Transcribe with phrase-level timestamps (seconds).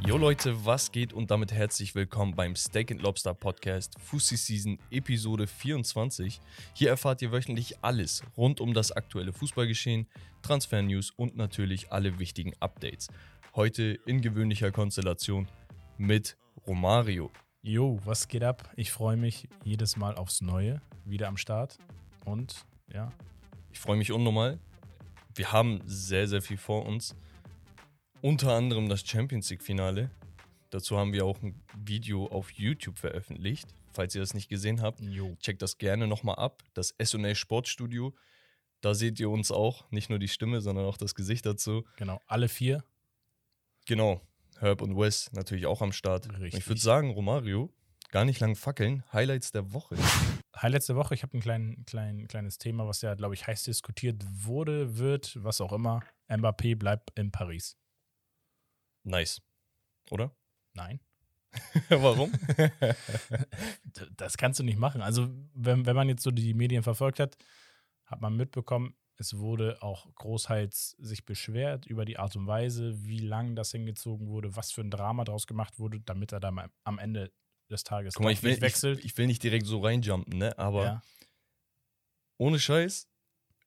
[0.00, 4.78] Jo Leute, was geht und damit herzlich willkommen beim Steak and Lobster Podcast Fussi Season
[4.90, 6.40] Episode 24.
[6.72, 10.06] Hier erfahrt ihr wöchentlich alles rund um das aktuelle Fußballgeschehen,
[10.40, 13.08] Transfer-News und natürlich alle wichtigen Updates.
[13.54, 15.46] Heute in gewöhnlicher Konstellation
[15.98, 17.30] mit Romario.
[17.62, 18.70] Jo, was geht ab?
[18.76, 21.76] Ich freue mich jedes Mal aufs Neue, wieder am Start.
[22.24, 23.12] Und ja,
[23.72, 24.58] Ich freue mich unnormal.
[25.34, 27.14] Wir haben sehr, sehr viel vor uns.
[28.24, 30.10] Unter anderem das Champions League-Finale.
[30.70, 33.68] Dazu haben wir auch ein Video auf YouTube veröffentlicht.
[33.92, 35.36] Falls ihr das nicht gesehen habt, jo.
[35.42, 36.62] checkt das gerne nochmal ab.
[36.72, 38.14] Das SNL Sportstudio.
[38.80, 39.90] Da seht ihr uns auch.
[39.90, 41.84] Nicht nur die Stimme, sondern auch das Gesicht dazu.
[41.98, 42.82] Genau, alle vier.
[43.84, 44.22] Genau.
[44.58, 46.26] Herb und Wes natürlich auch am Start.
[46.26, 46.60] Und Richtig.
[46.60, 47.74] Ich würde sagen, Romario,
[48.10, 49.04] gar nicht lang fackeln.
[49.12, 49.96] Highlights der Woche.
[50.56, 53.64] Highlights der Woche, ich habe ein klein, klein, kleines Thema, was ja, glaube ich, heiß
[53.64, 56.00] diskutiert wurde, wird, was auch immer.
[56.30, 57.76] Mbappé bleibt in Paris.
[59.04, 59.40] Nice.
[60.10, 60.34] Oder?
[60.74, 61.00] Nein.
[61.88, 62.32] Warum?
[64.16, 65.02] Das kannst du nicht machen.
[65.02, 67.36] Also, wenn, wenn man jetzt so die Medien verfolgt hat,
[68.06, 73.20] hat man mitbekommen, es wurde auch großteils sich beschwert über die Art und Weise, wie
[73.20, 76.98] lang das hingezogen wurde, was für ein Drama daraus gemacht wurde, damit er dann am
[76.98, 77.32] Ende
[77.70, 78.98] des Tages Guck mal, ich will, nicht wechselt.
[78.98, 80.58] Ich, ich will nicht direkt so reinjumpen, ne?
[80.58, 81.02] Aber ja.
[82.38, 83.08] ohne Scheiß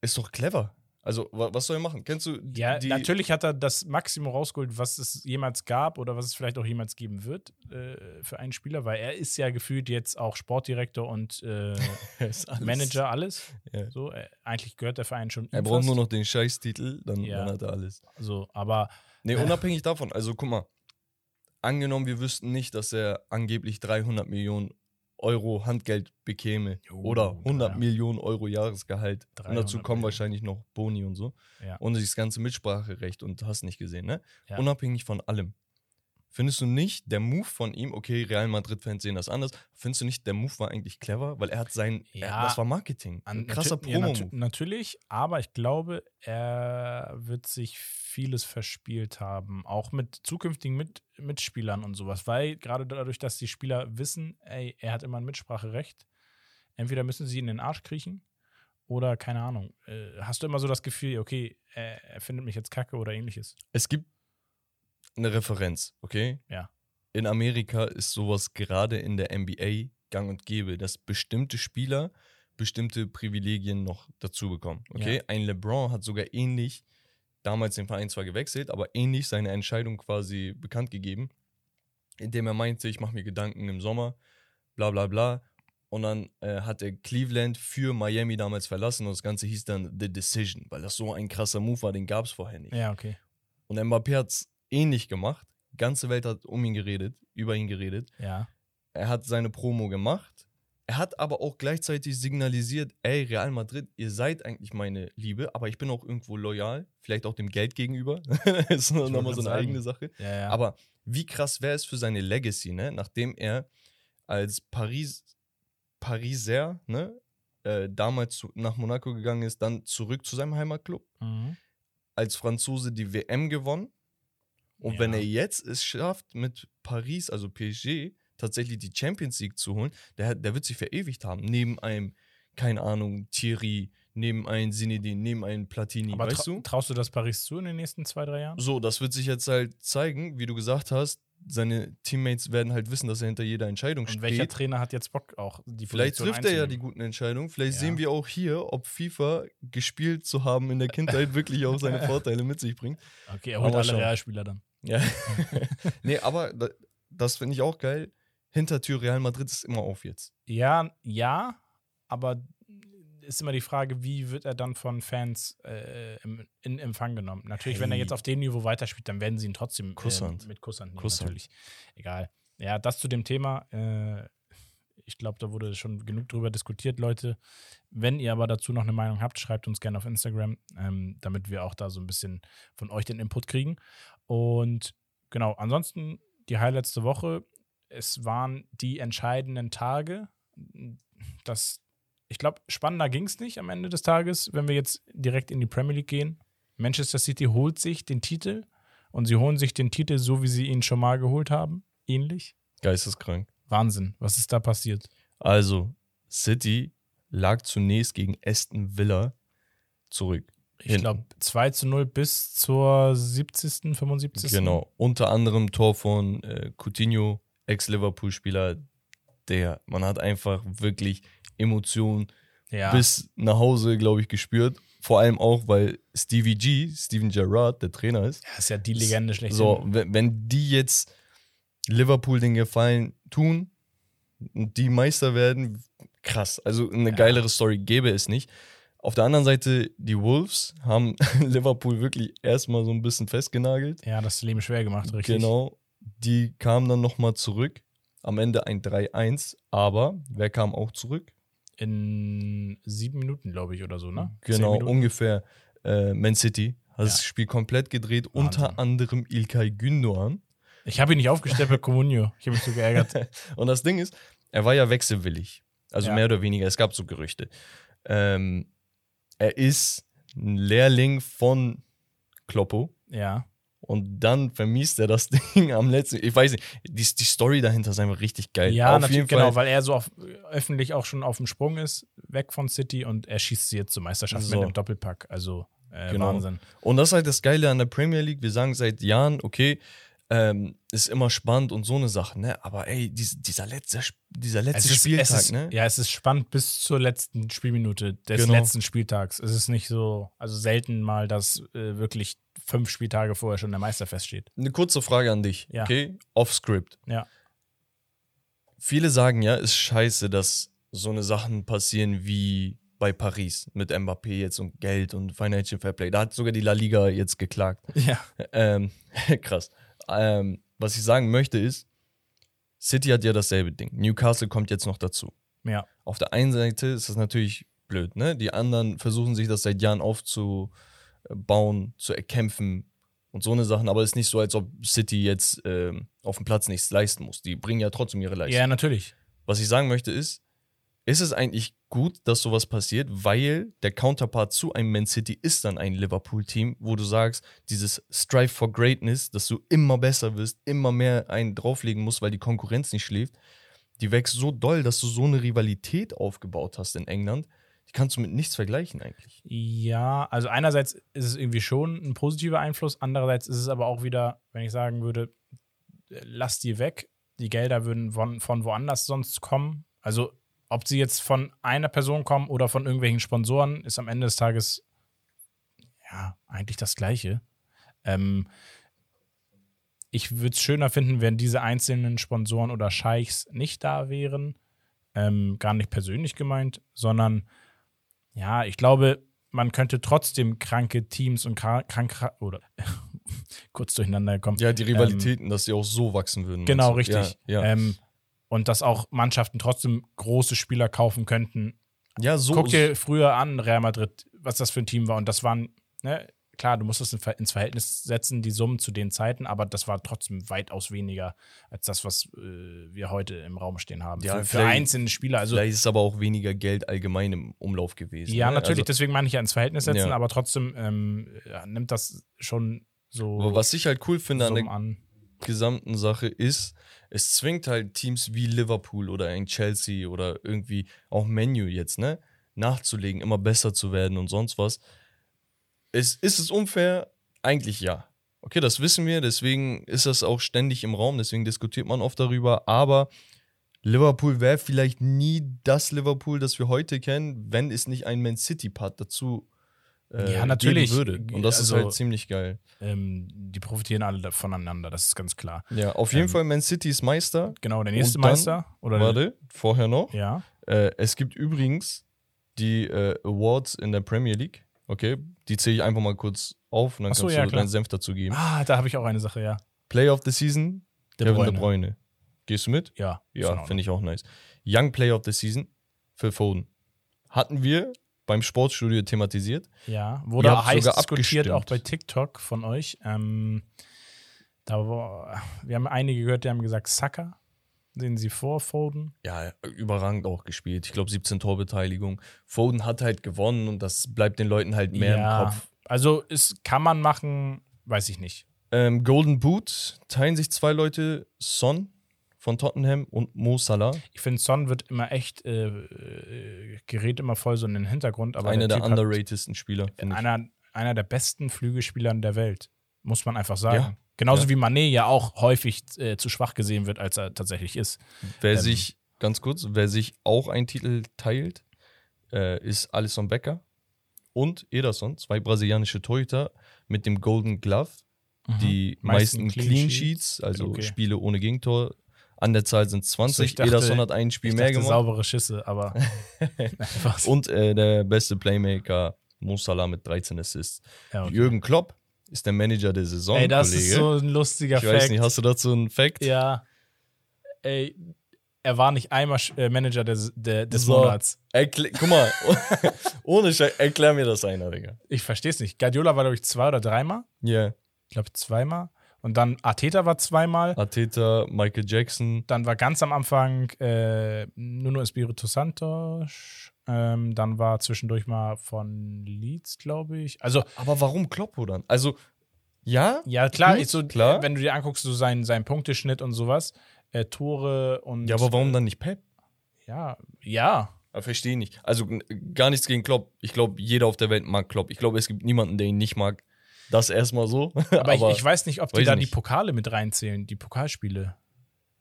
[0.01, 0.75] ist doch clever.
[1.07, 2.03] Also, wa was soll er machen?
[2.03, 6.15] Kennst du die, Ja, natürlich hat er das Maximum rausgeholt, was es jemals gab oder
[6.17, 9.49] was es vielleicht auch jemals geben wird äh, für einen Spieler, weil er ist ja
[9.49, 11.75] gefühlt jetzt auch Sportdirektor und äh,
[12.19, 13.53] alles- Manager, alles.
[13.71, 13.89] Ja.
[13.89, 15.47] So, äh, eigentlich gehört der Verein schon.
[15.51, 17.45] Er braucht nur noch den Scheißtitel, dann, Ja.
[17.45, 18.01] dann hat er alles.
[18.19, 18.89] So, aber
[19.23, 20.65] Nee, unabhängig davon, also guck mal,
[21.61, 24.73] angenommen, wir wüssten nicht, dass er angeblich 300 Millionen
[25.19, 27.77] Euro Handgeld bekäme Jo, oder 100 ja.
[27.77, 29.25] Millionen Euro Jahresgehalt.
[29.37, 30.03] Und 300 dazu kommen Millionen.
[30.03, 31.33] wahrscheinlich noch Boni und so.
[31.65, 31.77] Ja.
[31.77, 34.21] Und das ganze Mitspracherecht und hast nicht gesehen, ne?
[34.49, 34.57] Ja.
[34.57, 35.53] Unabhängig von allem.
[36.37, 40.05] Findest du nicht, der Move von ihm, okay, Real Madrid-Fans sehen das anders, findest du
[40.05, 41.39] nicht, der Move war eigentlich clever?
[41.39, 42.43] Weil er hat sein, er, Ja.
[42.43, 43.23] das war Marketing.
[43.25, 44.35] Ein krasser natü- ja, natü- Promo-Move.
[44.37, 51.83] natürlich, aber ich glaube, er wird sich vieles verspielt haben, auch mit zukünftigen mit Mitspielern
[51.83, 56.05] und sowas, weil gerade dadurch, dass die Spieler wissen, ey, er hat immer ein Mitspracherecht,
[56.75, 58.23] entweder müssen sie in den Arsch kriechen
[58.85, 59.73] oder keine Ahnung.
[59.87, 63.11] Äh, hast du immer so das Gefühl, okay, er, er findet mich jetzt kacke oder
[63.13, 63.55] ähnliches?
[63.71, 64.05] Es gibt
[65.17, 66.39] eine Referenz, okay?
[66.49, 66.69] Ja.
[67.13, 72.11] In Amerika ist sowas gerade in der NBA gang und gäbe, dass bestimmte Spieler
[72.55, 74.83] bestimmte Privilegien noch dazu bekommen.
[74.89, 75.23] Okay, Ja.
[75.27, 76.83] ein LeBron hat sogar ähnlich
[77.43, 81.29] damals den Verein zwar gewechselt, aber ähnlich seine Entscheidung quasi bekannt gegeben,
[82.19, 84.15] indem er meinte, ich mache mir Gedanken im Sommer,
[84.75, 85.43] bla bla bla.
[85.89, 89.95] Und dann äh, hat er Cleveland für Miami damals verlassen und das Ganze hieß dann
[89.97, 92.73] The Decision, weil das so ein krasser Move war, den gab es vorher nicht.
[92.73, 93.17] Ja, okay.
[93.67, 95.47] Und Mbappé hat es ähnlich gemacht.
[95.75, 98.11] Ganze Welt hat um ihn geredet, über ihn geredet.
[98.19, 98.47] Ja.
[98.93, 100.47] Er hat seine Promo gemacht.
[100.89, 105.67] Er hat aber auch gleichzeitig signalisiert, ey, Real Madrid, ihr seid eigentlich meine Liebe, aber
[105.67, 108.21] ich bin auch irgendwo loyal, vielleicht auch dem Geld gegenüber.
[108.69, 109.59] das ist nochmal so eine sagen.
[109.59, 110.11] eigene Sache.
[110.17, 110.49] Ja, ja.
[110.49, 112.93] Aber wie krass wäre es für seine Legacy, ne?
[112.93, 113.67] Nachdem er
[114.27, 115.25] als Paris,
[115.99, 117.19] Pariser, ne?
[117.63, 121.57] Äh, damals zu, nach Monaco gegangen ist, dann zurück zu seinem Heimatclub mhm.
[122.15, 123.91] als Franzose die WM gewonnen.
[124.79, 124.99] Und Ja.
[124.99, 129.91] wenn er jetzt es schafft, mit Paris, also PSG, tatsächlich die Champions League zu holen,
[130.17, 131.43] der, der wird sich verewigt haben.
[131.43, 132.13] Neben einem,
[132.55, 136.61] keine Ahnung, Thierry, neben einem Zinedine, neben einem Platini, Aber weißt trau du?
[136.61, 138.59] traust du das Paris zu in den nächsten zwei, drei Jahren?
[138.59, 141.19] So, das wird sich jetzt halt zeigen, wie du gesagt hast.
[141.45, 144.21] Seine Teammates werden halt wissen, dass er hinter jeder Entscheidung Und steht.
[144.21, 147.49] welcher Trainer hat jetzt Bock auch die Vielleicht Position trifft er ja die guten Entscheidungen.
[147.49, 147.79] Vielleicht Ja.
[147.79, 152.01] sehen wir auch hier, ob FIFA gespielt zu haben in der Kindheit wirklich auch seine
[152.01, 152.99] Vorteile mit sich bringt.
[153.33, 153.95] Okay, er holt Aber alle schon.
[153.99, 154.61] Realspieler dann.
[154.81, 155.01] Ja.
[156.03, 156.67] nee, aber da,
[157.09, 158.11] das finde ich auch geil.
[158.49, 160.33] Hintertür Real Madrid ist immer auf jetzt.
[160.47, 161.55] Ja, ja,
[162.07, 162.41] aber
[163.27, 167.43] ist immer die Frage, wie wird er dann von Fans äh, im, in Empfang genommen?
[167.45, 168.01] Natürlich, wenn er Hey.
[168.03, 170.45] jetzt auf dem Niveau weiterspielt, dann werden sie ihn trotzdem Kusshand.
[170.45, 171.29] Äh, mit Kusshand nehmen, Kusshand.
[171.31, 171.49] natürlich.
[171.95, 172.29] Egal.
[172.57, 173.67] Ja, das zu dem Thema.
[173.71, 174.27] Äh,
[175.05, 177.37] ich glaube, da wurde schon genug drüber diskutiert, Leute.
[177.91, 181.49] Wenn ihr aber dazu noch eine Meinung habt, schreibt uns gerne auf Instagram, ähm, damit
[181.49, 182.41] wir auch da so ein bisschen
[182.75, 183.77] von euch den Input kriegen.
[184.25, 184.93] Und
[185.29, 186.19] genau, ansonsten
[186.49, 187.45] die Highlights der Woche.
[187.89, 190.27] Es waren die entscheidenden Tage.
[191.45, 191.79] Das,
[192.29, 195.59] ich glaube, spannender ging es nicht am Ende des Tages, wenn wir jetzt direkt in
[195.59, 196.39] die Premier League gehen.
[196.77, 198.63] Manchester City holt sich den Titel
[199.11, 201.83] und sie holen sich den Titel so, wie sie ihn schon mal geholt haben.
[202.05, 202.55] Ähnlich.
[202.81, 203.47] Geisteskrank.
[203.67, 204.15] Wahnsinn.
[204.19, 205.09] Was ist da passiert?
[205.39, 205.93] Also,
[206.29, 206.93] City
[207.29, 209.33] lag zunächst gegen Aston Villa
[210.09, 210.51] zurück.
[210.79, 214.51] ich glaube, 2 zu 0 bis zur 70., 75.
[214.51, 214.91] Genau.
[214.97, 218.77] Unter anderem Tor von äh, Coutinho, Ex-Liverpool-Spieler.
[219.47, 221.21] Der, man hat einfach wirklich
[221.57, 222.27] Emotionen
[222.69, 222.91] Ja.
[222.91, 224.77] bis nach Hause, glaube ich, gespürt.
[225.01, 228.43] Vor allem auch, weil Stevie G, Steven Gerrard, der Trainer ist.
[228.43, 229.53] ja, ist ja die Legende schlecht.
[229.55, 231.13] So, wenn, wenn die jetzt
[231.87, 233.69] Liverpool den Gefallen tun
[234.53, 235.81] und die Meister werden,
[236.23, 236.59] krass.
[236.59, 237.15] Also eine Ja.
[237.15, 238.49] geilere Story gäbe es nicht.
[238.99, 244.05] Auf der anderen Seite, die Wolves haben Liverpool wirklich erstmal so ein bisschen festgenagelt.
[244.05, 245.37] Ja, das Leben schwer gemacht, richtig.
[245.37, 245.77] Genau.
[246.01, 247.81] Die kamen dann nochmal zurück.
[248.23, 249.55] Am Ende ein 3-1.
[249.71, 251.31] Aber wer kam auch zurück?
[251.77, 254.35] In sieben Minuten, glaube ich, oder so, ne?
[254.41, 255.43] Genau, ungefähr
[255.83, 256.75] äh, Man City.
[256.89, 257.03] Hat Ja.
[257.05, 258.25] das Spiel komplett gedreht.
[258.33, 258.41] Wahnsinn.
[258.63, 260.39] Unter anderem Ilkay Gündoğan.
[260.85, 262.31] Ich habe ihn nicht aufgestellt bei Comunio.
[262.39, 263.29] Ich habe mich so geärgert.
[263.55, 264.15] Und das Ding ist,
[264.51, 265.63] er war ja wechselwillig.
[265.91, 266.15] Also Ja.
[266.15, 266.65] mehr oder weniger.
[266.65, 267.47] Es gab so Gerüchte.
[268.05, 268.71] Ähm,
[269.37, 270.03] er ist
[270.35, 271.83] ein Lehrling von
[272.47, 272.93] Kloppo.
[273.09, 273.45] ja.
[273.87, 276.17] Und dann vermisst er das Ding am letzten.
[276.21, 278.73] Ich weiß nicht, die, die Story dahinter ist einfach richtig geil.
[278.73, 280.11] Ja, Auf natürlich, jeden genau, weil er so auf,
[280.51, 283.93] öffentlich auch schon auf dem Sprung ist, weg von City und er schießt sie jetzt
[283.93, 284.55] zur Meisterschaft So.
[284.55, 285.25] mit einem Doppelpack.
[285.29, 286.27] Also äh, Genau.
[286.33, 286.59] Wahnsinn.
[286.81, 288.41] Und das ist halt das Geile an der Premier League.
[288.41, 289.79] Wir sagen seit Jahren, okay,
[290.29, 292.63] ähm, ist immer spannend und so eine Sache, ne?
[292.65, 295.69] Aber ey, dies, dieser letzte, dieser letzte ist, Spieltag, ist, ne?
[295.71, 298.53] Ja, es ist spannend bis zur letzten Spielminute des Genau.
[298.53, 299.39] letzten Spieltags.
[299.39, 303.79] Es ist nicht so, also selten mal, dass äh, wirklich fünf Spieltage vorher schon der
[303.79, 304.51] Meister feststeht.
[304.57, 305.83] Eine kurze Frage an dich, Ja.
[305.83, 306.17] okay?
[306.33, 306.99] Off-Script.
[307.05, 307.25] Ja.
[308.77, 314.39] Viele sagen ja, ist scheiße, dass so eine Sachen passieren wie bei Paris mit Mbappé
[314.39, 316.09] jetzt und Geld und Financial Fair Play.
[316.11, 317.85] Da hat sogar die La Liga jetzt geklagt.
[317.95, 318.19] Ja.
[318.51, 318.91] Ähm,
[319.41, 319.69] krass.
[320.07, 321.87] Ähm, was ich sagen möchte ist,
[322.79, 323.89] City hat ja dasselbe Ding.
[323.93, 325.33] Newcastle kommt jetzt noch dazu.
[325.63, 325.85] Ja.
[326.03, 328.35] Auf der einen Seite ist das natürlich blöd, ne?
[328.35, 332.89] Die anderen versuchen sich das seit Jahren aufzubauen, zu erkämpfen
[333.31, 336.37] und so eine Sachen, aber es ist nicht so, als ob City jetzt ähm, auf
[336.37, 337.41] dem Platz nichts leisten muss.
[337.41, 338.59] Die bringen ja trotzdem ihre Leistung.
[338.59, 339.15] Ja, natürlich.
[339.45, 340.41] Was ich sagen möchte ist,
[341.07, 345.63] ist es eigentlich gut, dass sowas passiert, weil der Counterpart zu einem Man City ist
[345.63, 350.59] dann ein Liverpool-Team, wo du sagst, dieses Strive for Greatness, dass du immer besser wirst,
[350.65, 353.35] immer mehr einen drauflegen musst, weil die Konkurrenz nicht schläft,
[354.01, 357.47] die wächst so doll, dass du so eine Rivalität aufgebaut hast in England,
[357.87, 359.41] die kannst du mit nichts vergleichen eigentlich.
[359.45, 364.03] Ja, also einerseits ist es irgendwie schon ein positiver Einfluss, andererseits ist es aber auch
[364.03, 365.33] wieder, wenn ich sagen würde,
[366.09, 367.09] lass die weg,
[367.39, 369.85] die Gelder würden von, von woanders sonst kommen.
[370.01, 370.33] Also
[370.69, 374.35] ob sie jetzt von einer Person kommen oder von irgendwelchen Sponsoren, ist am Ende des
[374.35, 374.83] Tages
[376.09, 377.41] ja eigentlich das Gleiche.
[378.03, 378.47] Ähm,
[380.09, 384.55] ich würde es schöner finden, wenn diese einzelnen Sponsoren oder Scheichs nicht da wären.
[385.15, 387.47] Ähm, gar nicht persönlich gemeint, sondern
[388.33, 392.59] ja, ich glaube, man könnte trotzdem kranke Teams und krank, oder
[393.73, 394.57] kurz durcheinander kommen.
[394.59, 396.65] Ja, die Rivalitäten, dass sie auch so wachsen würden.
[396.65, 397.37] Genau, richtig.
[397.47, 397.71] Ja, ja.
[397.71, 397.95] Ähm,
[398.49, 401.79] und dass auch Mannschaften trotzdem große Spieler kaufen könnten.
[402.19, 405.17] ja so Guck dir früher an, Real Madrid, was das für ein Team war.
[405.17, 405.69] Und das waren,
[406.03, 409.87] ne, klar, du musst es ins Verhältnis setzen, die Summen zu den Zeiten, aber das
[409.87, 411.35] war trotzdem weitaus weniger
[411.69, 414.21] als das, was äh, wir heute im Raum stehen haben.
[414.23, 415.39] Ja, für, für einzelne Spieler.
[415.39, 418.33] Also Vielleicht ist aber auch weniger Geld allgemein im Umlauf gewesen.
[418.33, 418.55] Ja, ne?
[418.55, 420.15] natürlich, Also, deswegen meine ich ja ins Verhältnis setzen, Ja.
[420.15, 424.55] aber trotzdem ähm, ja, nimmt das schon so aber was ich halt cool finde an
[424.55, 424.97] der Summen an.
[425.45, 426.73] gesamten Sache ist,
[427.09, 432.19] es zwingt halt Teams wie Liverpool oder ein Chelsea oder irgendwie auch Menu jetzt, ne,
[432.55, 434.79] nachzulegen, immer besser zu werden und sonst was.
[435.91, 437.11] Es, ist es unfair?
[437.41, 438.07] Eigentlich ja.
[438.41, 442.19] Okay, das wissen wir, deswegen ist das auch ständig im Raum, deswegen diskutiert man oft
[442.19, 443.09] darüber, aber
[443.81, 448.37] Liverpool wäre vielleicht nie das Liverpool, das wir heute kennen, wenn es nicht ein Man
[448.37, 449.47] City-Part dazu
[450.13, 450.91] äh, Ja, natürlich.
[450.91, 451.19] würde.
[451.33, 452.59] Und das ist Also- halt ziemlich geil.
[452.79, 455.63] Ähm, die profitieren alle voneinander, das ist ganz klar.
[455.71, 457.53] Ja, auf jeden Ähm, Fall Man City ist Meister.
[457.61, 460.13] Genau, der nächste dann- Meister oder Warte, vorher noch.
[460.13, 462.05] ja, Äh, es gibt übrigens
[462.59, 464.65] die äh, Awards in der Premier League.
[464.87, 467.49] Okay, die zähle ich einfach mal kurz auf und dann Ach so, kannst ja, du
[467.49, 467.61] klar.
[467.61, 468.35] deinen Senf dazu geben.
[468.37, 469.57] ah, da habe ich auch eine Sache, ja.
[469.89, 470.85] Player of the Season,
[471.19, 471.51] De Kevin Bruyne.
[471.51, 471.97] De Bruyne.
[472.45, 472.91] Gehst du mit?
[472.97, 474.23] Ja, Ja, finde ich auch nice.
[474.65, 475.67] Young Player of the Season,
[476.15, 476.67] Phil Foden.
[477.29, 477.91] Hatten wir
[478.27, 479.67] beim Sportstudio thematisiert.
[479.87, 481.83] Ja, wurde habt heiß sogar diskutiert, auch abgestimmt.
[481.83, 482.99] bei TikTok von euch.
[483.03, 483.63] Ähm,
[484.65, 484.77] da
[485.63, 487.39] wir haben einige gehört, die haben gesagt, Saka,
[487.95, 489.13] sehen sie vor, Foden.
[489.25, 490.85] Ja, überragend auch gespielt.
[490.85, 492.21] Ich glaube 17 Torbeteiligung.
[492.45, 495.67] Foden hat halt gewonnen und das bleibt den Leuten halt mehr ja, im Kopf.
[495.85, 498.45] Also es kann man machen, weiß ich nicht.
[498.71, 501.89] Ähm, Golden Boot teilen sich zwei Leute, Son
[502.47, 503.91] von Tottenham und Mo Salah.
[504.13, 508.37] Ich finde, Son wird immer echt, äh, äh, gerät immer voll so in den Hintergrund.
[508.37, 509.87] Aber Einer der hat underratedsten Spieler.
[509.97, 512.69] einer, einer der besten Flügelspieler der Welt,
[513.03, 513.75] muss man einfach sagen.
[513.83, 513.97] Ja.
[514.15, 514.49] Genauso Ja.
[514.49, 517.99] wie Manet ja auch häufig äh, zu schwach gesehen wird, als er tatsächlich ist.
[518.39, 518.59] Wer Ähm.
[518.59, 521.65] sich, ganz kurz, wer sich auch einen Titel teilt,
[522.31, 523.61] äh, ist Alisson Becker
[524.31, 526.51] und Ederson, zwei brasilianische Torhüter
[526.87, 527.91] mit dem Golden Glove.
[528.61, 529.07] Die Mhm.
[529.07, 529.89] Meisten meisten Clean.
[529.89, 530.81] Sheets, also Okay.
[530.83, 531.93] Spiele ohne Gegentor.
[532.39, 533.45] An der Zahl sind 20.
[533.45, 534.89] ich dachte- Ederson hat ein Spiel Ich mehr dachte, gemacht.
[534.89, 535.93] saubere Schüsse, aber?
[537.25, 540.81] Und äh, der beste Playmaker, Mo Salah mit 13 Assists.
[541.13, 541.33] Ja, okay.
[541.33, 541.95] Jürgen Klopp
[542.29, 543.37] ist der Manager der Saison.
[543.37, 543.87] Ey, das Kollege.
[543.89, 544.95] ist so ein lustiger Ich Fact.
[544.95, 546.23] weiß nicht, hast du dazu einen Fact?
[546.23, 546.63] Ja.
[547.63, 547.95] Ey,
[548.63, 550.97] er war nicht einmal äh, Manager des, des So.
[550.99, 551.39] Monats.
[551.53, 552.31] Guck mal,
[553.23, 554.97] ohne Scheiß, erklär mir das einer, Digga.
[555.07, 555.79] Ich verstehe es nicht.
[555.79, 557.23] Guardiola war, glaube ich, zwei oder dreimal.
[557.41, 557.67] Ja,
[558.09, 558.89] Ich glaube, zweimal.
[559.21, 560.75] Und dann Arteta war zweimal.
[560.75, 562.43] Arteta, Michael Jackson.
[562.47, 566.71] Dann war ganz am Anfang äh, Nuno Espirito Santos.
[566.87, 570.41] Ähm, dann war zwischendurch mal von Leeds, glaube ich.
[570.41, 571.83] Also, Aber warum Kloppo dann?
[571.87, 572.15] Also,
[572.83, 574.41] ja, ja, klar, Gut, so, klar.
[574.41, 576.73] wenn du dir anguckst, so sein, sein Punkteschnitt und sowas,
[577.11, 578.27] äh, Tore und.
[578.29, 579.19] ja, aber warum dann nicht Pep?
[579.87, 580.89] Ja, ja.
[581.13, 581.79] Verstehe nicht.
[581.83, 582.07] Also
[582.53, 583.31] gar nichts gegen Klopp.
[583.41, 584.91] Ich glaube, jeder auf der Welt mag Klopp.
[584.91, 586.43] Ich glaube, es gibt niemanden, der ihn nicht mag.
[586.91, 587.71] Das erstmal so.
[587.91, 589.29] Aber, ich, ich weiß nicht, ob die da nicht.
[589.29, 591.35] die Pokale mit reinzählen, die Pokalspiele.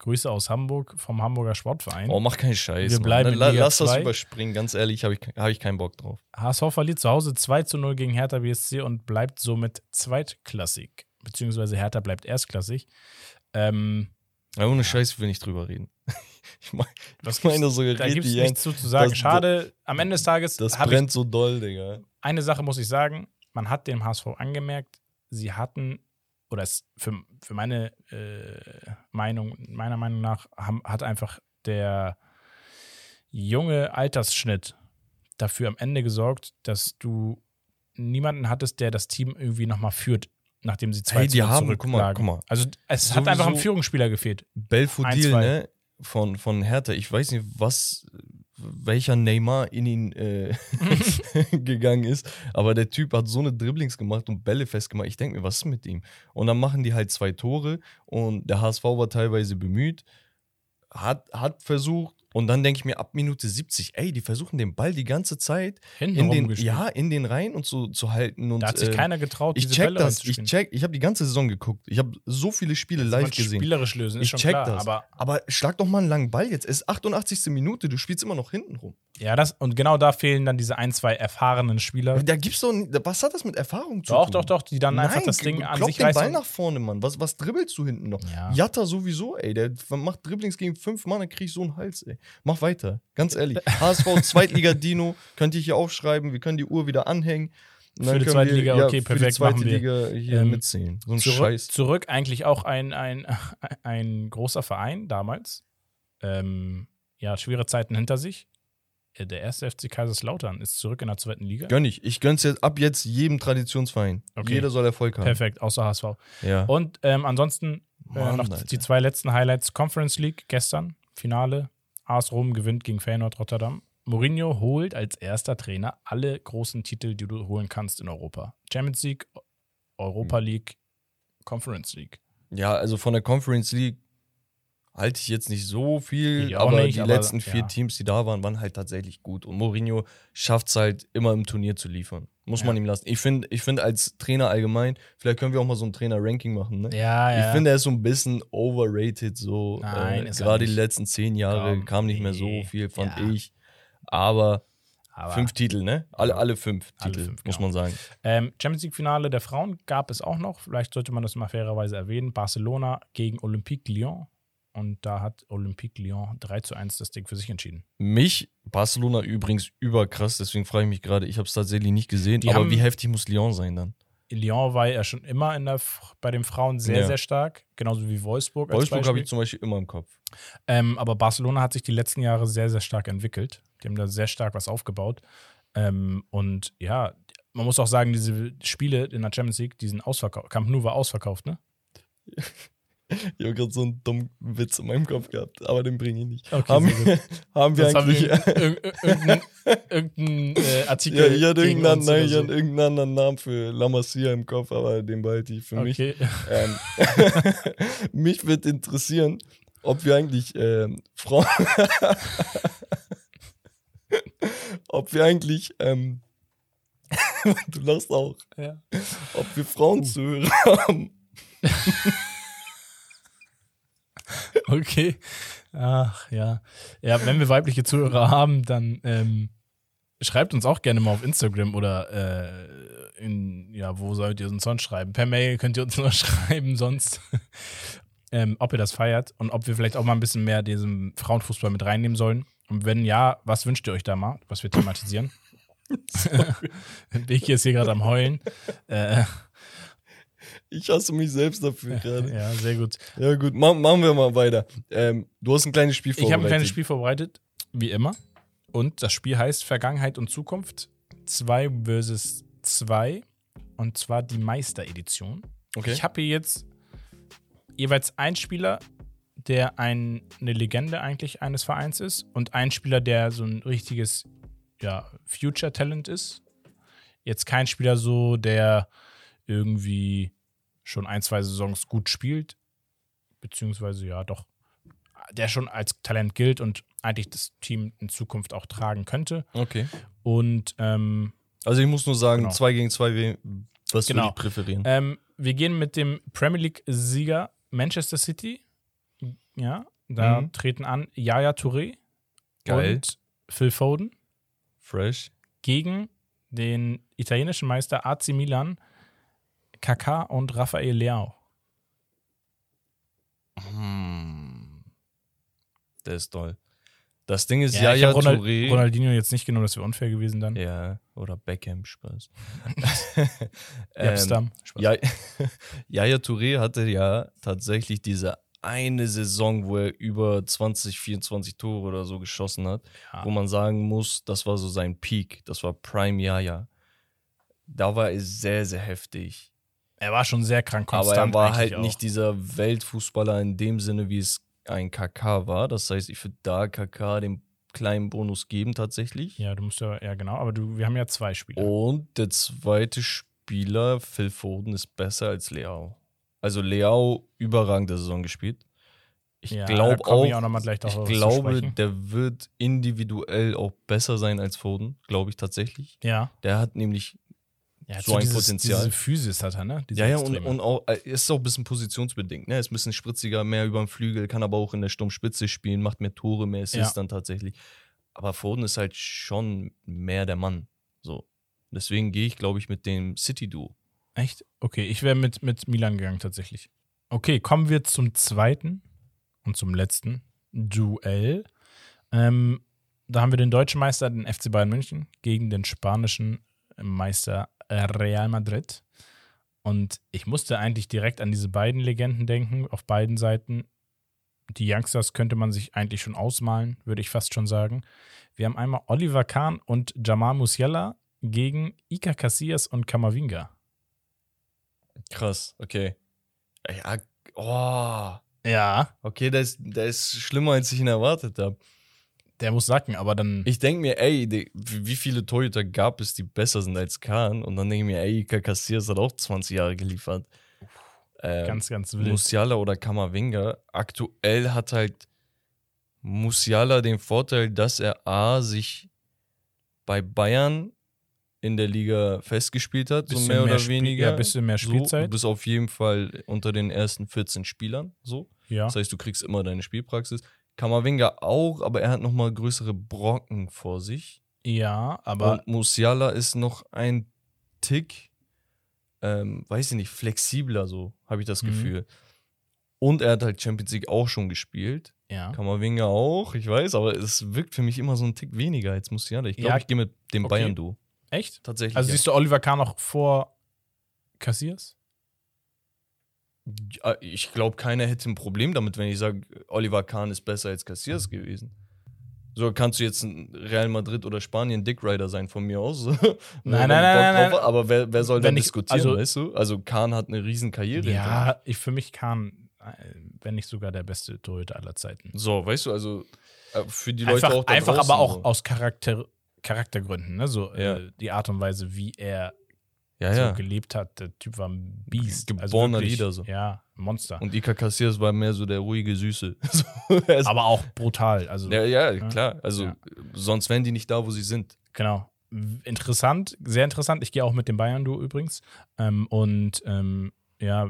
[0.00, 2.08] Grüße aus Hamburg vom Hamburger Sportverein.
[2.10, 2.90] Oh, mach keinen Scheiß.
[2.90, 3.02] Wir Mann.
[3.04, 6.18] bleiben Liga Lass das überspringen, ganz ehrlich, habe ich, hab ich keinen Bock drauf.
[6.36, 11.06] HSV verliert zu Hause 2 zu 0 gegen Hertha BSC und bleibt somit zweitklassig.
[11.22, 12.86] Beziehungsweise Hertha bleibt erstklassig.
[13.52, 14.08] Ähm,
[14.56, 15.90] Ja, ohne Scheiß will ich drüber reden.
[16.62, 16.86] ich mein-
[17.22, 19.10] was ich meine, so da gibt es nichts zu, zu sagen.
[19.10, 22.00] das- Schade, am Ende des Tages Das habe ich brennt so doll, Digga.
[22.22, 26.00] eine Sache muss ich sagen, man hat dem HSV angemerkt, sie hatten,
[26.50, 32.16] oder es für, für meine äh, Meinung, meiner Meinung nach, haben, hat einfach der
[33.30, 34.76] junge Altersschnitt
[35.38, 37.42] dafür am Ende gesorgt, dass du
[37.94, 40.28] niemanden hattest, der das Team irgendwie nochmal führt,
[40.62, 42.40] nachdem sie zwei Hey, die haben- guck mal, guck mal.
[42.48, 44.46] Also es hat einfach ein Sowieso- Führungsspieler gefehlt.
[44.54, 45.68] Belfodil, ne?
[46.02, 46.92] Von, von Hertha.
[46.92, 48.06] Ich weiß nicht, was,
[48.62, 50.54] welcher Neymar in ihn äh,
[51.52, 55.08] gegangen ist, aber der Typ hat so eine Dribblings gemacht und Bälle festgemacht.
[55.08, 56.02] Ich denke mir, was ist mit ihm?
[56.32, 60.04] Und dann machen die halt zwei Tore und der HSV war teilweise bemüht,
[60.92, 64.74] hat, hat versucht Und dann denke ich mir ab Minute 70, ey, die versuchen den
[64.76, 68.52] Ball die ganze Zeit Hinten in den, ja, in den Reihen und so zu halten.
[68.52, 70.82] Und, Da hat sich äh, keiner getraut, ich diese check Bälle das, ich check, ich
[70.84, 71.84] habe die ganze Saison geguckt.
[71.88, 73.58] Ich habe so viele Spiele Das live gesehen.
[73.60, 74.66] Spielerisch lösen, ist Ich schon check klar.
[74.66, 74.82] das.
[74.86, 76.66] Aber Aber schlag doch mal einen langen Ball jetzt.
[76.66, 77.46] Es ist 88.
[77.46, 78.94] Minute, du spielst immer noch hinten rum.
[79.18, 82.22] ja, das und genau da fehlen dann diese ein, zwei erfahrenen Spieler.
[82.22, 84.32] Da gibt's doch, nie- was hat das mit Erfahrung zu Doch, tun?
[84.32, 87.02] doch, doch, die dann einfach Nein, das Ding an sich den Ball nach vorne, Mann.
[87.02, 88.20] Was, was dribbelst du hinten noch?
[88.32, 88.52] Ja.
[88.52, 89.52] Jatta sowieso, ey.
[89.52, 92.18] Der macht Dribblings gegen fünf Mann, dann krieg ich so einen Hals, ey.
[92.44, 93.00] Mach weiter.
[93.14, 93.58] Ganz ehrlich.
[93.80, 96.32] HSV Zweitliga-Dino, könnt ihr hier aufschreiben.
[96.32, 97.52] Wir können die Uhr wieder anhängen.
[97.98, 99.72] Und Für die zweite wir, Liga, ja, okay, für perfekt, die zweite wir.
[99.72, 101.00] Liga hier Ähm, mitzählen.
[101.04, 101.66] So ein Zurück, Scheiß.
[101.68, 103.26] zurück eigentlich auch ein, ein,
[103.82, 105.64] ein großer Verein damals.
[106.22, 106.86] Ähm,
[107.18, 108.46] ja, schwere Zeiten hinter sich.
[109.14, 111.66] Äh, Der erste FC Kaiserslautern ist zurück in der zweiten Liga.
[111.66, 112.04] Gönn ich.
[112.04, 114.22] Ich gönn's jetzt ab jetzt jedem Traditionsverein.
[114.36, 114.54] Okay.
[114.54, 115.24] Jeder soll Erfolg haben.
[115.24, 116.04] Perfekt, außer HSV.
[116.42, 116.64] Ja.
[116.66, 117.82] Und ähm, ansonsten
[118.14, 118.64] äh, Mann, noch Alter.
[118.64, 119.72] die zwei letzten Highlights.
[119.74, 121.70] Conference League gestern, Finale.
[122.10, 123.82] AS Rom gewinnt gegen Feyenoord Rotterdam.
[124.04, 128.54] Mourinho holt als erster Trainer alle großen Titel, die du holen kannst in Europa.
[128.72, 129.28] Champions League,
[129.96, 130.44] Europa Hm.
[130.44, 130.76] League,
[131.44, 132.20] Conference League.
[132.50, 133.98] Ja, also von der Conference League
[135.00, 137.66] halte ich jetzt nicht so viel, Ich aber nicht, die aber, letzten vier ja.
[137.66, 139.44] Teams, die da waren, waren halt tatsächlich gut.
[139.46, 142.28] Und Mourinho schafft es halt immer im Turnier zu liefern.
[142.44, 142.66] Muss Ja.
[142.66, 143.04] man ihm lassen.
[143.06, 146.52] Ich finde, ich find als Trainer allgemein, vielleicht können wir auch mal so ein Trainer-Ranking
[146.54, 146.90] machen, ne?
[146.92, 147.46] Ja, ja.
[147.46, 149.80] Ich finde, er ist so ein bisschen overrated, so.
[149.82, 153.16] Nein, äh, er Gerade die letzten zehn Jahre Komm, kam nicht mehr so viel, fand
[153.18, 153.30] ja.
[153.30, 153.52] ich.
[154.06, 154.64] Aber,
[155.12, 156.06] aber, fünf Titel, ne?
[156.12, 157.68] Alle, alle fünf Alle Titel, fünf, muss genau.
[157.68, 157.94] man sagen.
[158.24, 160.60] ähm, Champions League Finale der Frauen gab es auch noch.
[160.60, 162.32] Vielleicht sollte man das mal fairerweise erwähnen.
[162.32, 164.26] Barcelona gegen Olympique Lyon.
[164.80, 167.84] Und da hat Olympique Lyon 3 zu 1 das Ding für sich entschieden.
[167.98, 172.40] Mich, Barcelona übrigens überkrass, deswegen frage ich mich gerade, ich habe es tatsächlich nicht gesehen,
[172.40, 173.94] Die aber haben- wie heftig muss Lyon sein dann?
[174.32, 175.78] Lyon war ja schon immer in der,
[176.22, 177.06] bei den Frauen sehr, Ja.
[177.06, 177.64] sehr stark.
[177.76, 178.72] Genauso wie Wolfsburg.
[178.72, 180.08] Wolfsburg habe ich zum Beispiel immer im Kopf.
[180.66, 183.60] Ähm, aber Barcelona hat sich die letzten Jahre sehr, sehr stark entwickelt.
[183.82, 185.20] Die haben da sehr stark was aufgebaut.
[185.74, 187.12] Ähm, und ja,
[187.52, 190.48] man muss auch sagen, diese Spiele in der Champions League, die sind ausverkauft.
[190.50, 191.58] Camp Nou war ausverkauft, ne?
[193.38, 196.26] Ich habe gerade so einen dummen Witz in meinem Kopf gehabt, aber den bringe ich
[196.26, 196.52] nicht.
[196.52, 196.86] Okay, haben,
[197.54, 198.28] haben wir Sonst haben eigentlich.
[198.28, 199.42] wir irgendeinen
[199.90, 201.18] irgendein, äh, Artikel.
[201.18, 202.38] ja, ich hatte, irgendeinen, nein, so.
[202.38, 206.00] hatte irgendeinen anderen Namen für La Masia im Kopf, aber den behalte ich für mich.
[206.00, 206.14] Okay.
[206.50, 206.76] Ähm,
[208.12, 209.38] mich würde interessieren,
[209.82, 211.46] ob wir eigentlich ähm, Frauen.
[214.88, 215.74] ob wir eigentlich.
[215.78, 216.20] Ähm,
[217.68, 218.36] du lachst auch.
[218.56, 218.80] Ja.
[219.34, 221.10] Ob wir Frauenzuhörer haben.
[224.66, 225.16] Okay.
[225.72, 226.62] Ach ja.
[227.02, 229.50] Ja, wenn wir weibliche Zuhörer haben, dann ähm,
[230.20, 234.64] schreibt uns auch gerne mal auf Instagram oder äh, in, ja, wo sollt ihr uns
[234.64, 235.12] sonst schreiben?
[235.12, 237.20] Per Mail könnt ihr uns nur schreiben, sonst.
[238.32, 241.14] ähm, ob ihr das feiert und ob wir vielleicht auch mal ein bisschen mehr diesen
[241.16, 242.44] Frauenfußball mit reinnehmen sollen.
[242.68, 245.30] Und wenn ja, was wünscht ihr euch da mal, was wir thematisieren?
[247.10, 248.40] Vicky ist hier gerade am Heulen.
[248.86, 249.24] Äh,
[250.68, 252.32] Ich hasse mich selbst dafür gerade.
[252.32, 252.96] ja, sehr gut.
[253.18, 254.66] Ja, gut, ma machen wir mal weiter.
[254.90, 256.38] Ähm, du hast ein kleines Spiel Ich vorbereitet.
[256.38, 257.40] habe ein kleines Spiel vorbereitet,
[257.72, 258.14] wie immer.
[258.72, 260.88] Und das Spiel heißt Vergangenheit und Zukunft
[261.26, 263.22] 2 versus 2.
[263.76, 265.42] Und zwar die Meisteredition.
[265.76, 265.92] Okay.
[265.92, 266.66] Ich habe hier jetzt
[267.76, 268.78] jeweils einen Spieler,
[269.36, 274.24] der ein, eine Legende eigentlich eines Vereins ist und einen Spieler, der so ein richtiges
[274.82, 276.42] ja, Future Talent ist.
[277.24, 278.88] Jetzt kein Spieler so, der
[279.46, 280.32] irgendwie
[280.82, 282.56] schon ein, zwei Saisons gut spielt,
[283.40, 284.44] beziehungsweise ja doch,
[285.32, 289.44] der schon als Talent gilt und eigentlich das Team in Zukunft auch tragen könnte.
[289.52, 289.86] okay.
[290.22, 291.32] Und ähm,
[291.64, 292.54] Also ich muss nur sagen, Genau.
[292.54, 293.38] 2 gegen 2,
[293.92, 294.22] was Genau.
[294.24, 294.82] würde ich präferieren?
[294.86, 298.62] Ähm, wir gehen mit dem Premier League-Sieger Manchester City.
[299.56, 300.52] Ja, da Mhm.
[300.52, 301.96] treten an Yaya Touré
[302.64, 302.96] Geil.
[302.96, 304.10] und Phil Foden
[304.78, 305.30] Fresh.
[305.62, 306.08] gegen
[306.50, 308.78] den italienischen Meister AC Milan,
[309.80, 311.34] Kaká und Rafael Leao.
[313.58, 314.84] Hm.
[316.06, 316.56] Der ist toll.
[317.26, 318.68] Das Ding ist, ja, ja, hab Ronald, Touré.
[318.70, 320.56] Ronaldinho jetzt nicht genommen, das wäre unfair gewesen dann.
[320.56, 322.28] Ja, oder Beckham, Spaß.
[323.96, 324.50] Japstam.
[324.64, 324.82] Spaß.
[324.82, 324.96] ja,
[325.88, 332.04] Yaya Touré hatte ja tatsächlich diese eine Saison, wo er über 20, 24 Tore oder
[332.04, 333.24] so geschossen hat, Ja.
[333.24, 335.42] wo man sagen muss, das war so sein Peak.
[335.44, 336.68] Das war Prime Yaya.
[337.66, 339.49] Da war er sehr, sehr heftig.
[340.00, 341.34] Er war schon sehr krank Aber konstant.
[341.34, 341.82] er war halt auch.
[341.82, 345.68] nicht dieser Weltfußballer in dem Sinne, wie es ein KK war.
[345.68, 349.38] Das heißt, ich würde da KK den kleinen Bonus geben tatsächlich.
[349.38, 351.62] Ja, du musst ja, ja genau, aber du, wir haben ja zwei Spieler.
[351.62, 355.96] Und der zweite Spieler, Phil Foden, ist besser als Leao.
[356.40, 358.64] Also Leao überragende Saison gespielt.
[359.42, 364.56] Ich Ja, glaube auch, ich auch ich glaube, der wird individuell auch besser sein als
[364.56, 365.98] Foden, glaube ich tatsächlich.
[366.02, 366.30] Ja.
[366.42, 367.18] Der hat nämlich,
[367.90, 368.84] ja So ein dieses, Potenzial.
[368.84, 369.84] Diese Physis hat er, ne?
[369.88, 372.58] Diese ja, ja, und, und auch, äh, ist auch ein bisschen positionsbedingt, ne?
[372.58, 375.82] Ist ein bisschen spritziger, mehr über den Flügel, kann aber auch in der Sturmspitze spielen,
[375.82, 376.92] macht mehr Tore, mehr Assists Ja.
[376.94, 377.56] dann tatsächlich.
[378.14, 380.68] Aber Foden ist halt schon mehr der Mann,
[381.02, 381.26] so.
[381.70, 383.76] Deswegen gehe ich, glaube ich, mit dem City-Duo.
[384.14, 384.44] Echt?
[384.58, 386.68] Okay, ich wäre mit, mit Milan gegangen tatsächlich.
[387.10, 388.82] Okay, kommen wir zum zweiten
[389.44, 390.22] und zum letzten
[390.52, 391.44] Duell.
[392.12, 392.60] Ähm,
[393.06, 396.40] da haben wir den deutschen Meister, den FC Bayern München, gegen den spanischen
[396.76, 398.82] Meister Real Madrid.
[399.62, 403.64] Und ich musste eigentlich direkt an diese beiden Legenden denken, auf beiden Seiten.
[404.56, 407.82] Die Youngsters könnte man sich eigentlich schon ausmalen, würde ich fast schon sagen.
[408.34, 413.50] Wir haben einmal Oliver Kahn und Jamal Musiala gegen Iker Casillas und Kamavinga.
[415.10, 415.94] Krass, okay.
[416.68, 416.96] Ja,
[417.34, 421.56] oh, Ja, okay, der ist, der ist schlimmer, als ich ihn erwartet habe.
[422.40, 423.42] Der muss sacken, aber dann.
[423.46, 427.42] Ich denke mir, ey, die, wie viele Torhüter gab es, die besser sind als Kahn?
[427.44, 430.26] Und dann denke ich mir, ey, Casillas hat auch 20 Jahre geliefert.
[431.22, 432.08] Ähm, ganz, ganz wild.
[432.08, 433.58] Musiala oder Kamavinga.
[433.72, 435.06] Aktuell hat halt
[436.02, 438.88] Musiala den Vorteil, dass er A, sich
[439.84, 440.72] bei Bayern
[441.42, 444.10] in der Liga festgespielt hat, so Bisschen mehr oder Spiel- weniger.
[444.10, 445.04] Ja, bisschen mehr So, Spielzeit.
[445.06, 448.28] du bist auf jeden Fall unter den ersten 14 Spielern, so.
[448.48, 448.64] ja.
[448.64, 450.20] Das heißt, du kriegst immer deine Spielpraxis.
[450.56, 454.22] Kamavinga auch, aber er hat nochmal größere Brocken vor sich.
[454.44, 457.06] ja, aber Und Musiala ist noch ein
[457.60, 458.10] Tick,
[459.02, 461.46] ähm, weiß ich nicht, flexibler, so habe ich das Mhm.
[461.48, 461.86] Gefühl.
[462.78, 464.94] Und er hat halt Champions League auch schon gespielt.
[465.10, 465.32] ja.
[465.32, 468.90] Kamavinga auch, ich weiß, aber es wirkt für mich immer so ein Tick weniger als
[468.90, 469.28] Musiala.
[469.28, 470.30] Ich glaube, Ja, ich gehe mit dem okay.
[470.36, 470.76] Bayern-Duo.
[471.10, 471.42] Echt?
[471.42, 471.76] Tatsächlich.
[471.76, 471.92] Also ja.
[471.96, 473.36] siehst du Oliver Kahn noch vor
[474.20, 474.76] Casillas?
[477.00, 480.64] Ich glaube, keiner hätte ein Problem damit, wenn ich sage, Oliver Kahn ist besser als
[480.64, 481.50] Casillas gewesen.
[482.34, 485.84] So kannst du jetzt ein Real Madrid oder Spanien Dick Rider sein von mir aus.
[485.84, 485.98] nein,
[486.44, 487.32] nein, nein, drauf nein.
[487.32, 489.34] hast, Aber wer, wer soll Wenn denn ich- diskutieren, also- weißt du?
[489.34, 490.90] Also Kahn hat eine riesen Karriere.
[490.90, 492.72] Ja, ich für mich Kahn, äh,
[493.20, 495.10] wenn nicht sogar der beste Torhüter aller Zeiten.
[495.14, 496.04] So, weißt du, also
[496.54, 498.22] äh, für die Leute Einfach, auch da einfach draußen, aber auch so.
[498.24, 499.04] aus Charakter,
[499.42, 500.28] Charaktergründen, ne?
[500.28, 500.76] So Ja.
[500.76, 502.32] äh, die Art und Weise, wie er
[503.00, 503.30] Ja, so ja.
[503.32, 503.98] gelebt hat.
[503.98, 505.26] Der Typ war ein Biest.
[505.26, 506.22] Geborener wirklich, Leader so.
[506.24, 507.20] Ja, Monster.
[507.20, 509.36] Und Iker Casillas war mehr so der ruhige Süße.
[510.06, 511.26] er aber auch brutal.
[511.28, 512.38] Also ja, ja, klar.
[512.42, 512.76] Also Ja.
[513.14, 514.58] sonst wären die nicht da, wo sie sind.
[514.74, 515.10] Genau.
[515.64, 517.02] Interessant, sehr interessant.
[517.02, 518.40] Ich gehe auch mit dem Bayern-Duo übrigens.
[518.78, 520.68] Ähm, und ähm, ja,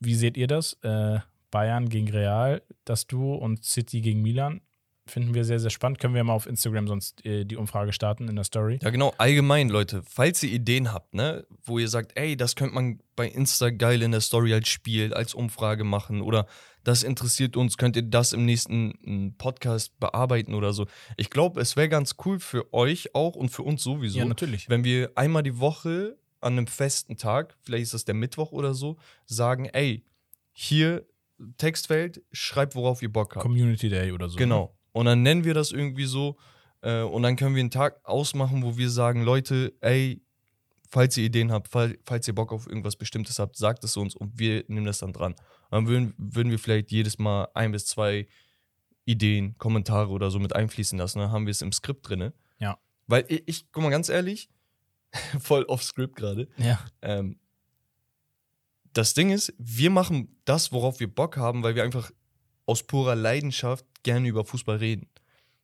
[0.00, 0.74] wie seht ihr das?
[0.82, 4.62] Äh, Bayern gegen Real, das Duo und City gegen Milan.
[5.06, 6.00] Finden wir sehr, sehr spannend.
[6.00, 8.80] Können wir mal auf Instagram sonst äh, die Umfrage starten in der Story.
[8.82, 9.14] Ja, genau.
[9.18, 13.28] Allgemein, Leute, falls ihr Ideen habt, ne, wo ihr sagt, ey, das könnte man bei
[13.28, 16.46] Insta geil in der Story als Spiel, als Umfrage machen oder
[16.82, 20.86] das interessiert uns, könnt ihr das im nächsten mm, Podcast bearbeiten oder so.
[21.16, 24.68] Ich glaube, es wäre ganz cool für euch auch und für uns sowieso, Ja, natürlich.
[24.68, 28.74] wenn wir einmal die Woche an einem festen Tag, vielleicht ist das der Mittwoch oder
[28.74, 30.04] so, sagen, ey,
[30.52, 31.04] hier
[31.58, 33.42] Textfeld, schreibt, worauf ihr Bock habt.
[33.42, 34.36] Community Day oder so.
[34.38, 34.75] Genau.
[34.96, 36.38] Und dann nennen wir das irgendwie so.
[36.80, 40.22] Äh, und dann können wir einen Tag ausmachen, wo wir sagen, Leute, ey,
[40.88, 44.16] falls ihr Ideen habt, fall, falls ihr Bock auf irgendwas Bestimmtes habt, sagt es uns
[44.16, 45.34] und wir nehmen das dann dran.
[45.70, 48.26] Dann würden, würden wir vielleicht jedes Mal ein bis zwei
[49.04, 51.18] Ideen, Kommentare oder so mit einfließen lassen.
[51.18, 52.32] Dann haben wir es im Skript drin.
[52.58, 52.78] Ja.
[53.06, 54.48] Weil ich, ich guck mal ganz ehrlich,
[55.40, 56.48] voll off Skript gerade.
[56.56, 56.80] Ja.
[57.02, 57.38] Ähm,
[58.94, 62.10] das Ding ist, wir machen das, worauf wir Bock haben, weil wir einfach
[62.66, 65.08] aus purer Leidenschaft gerne über Fußball reden.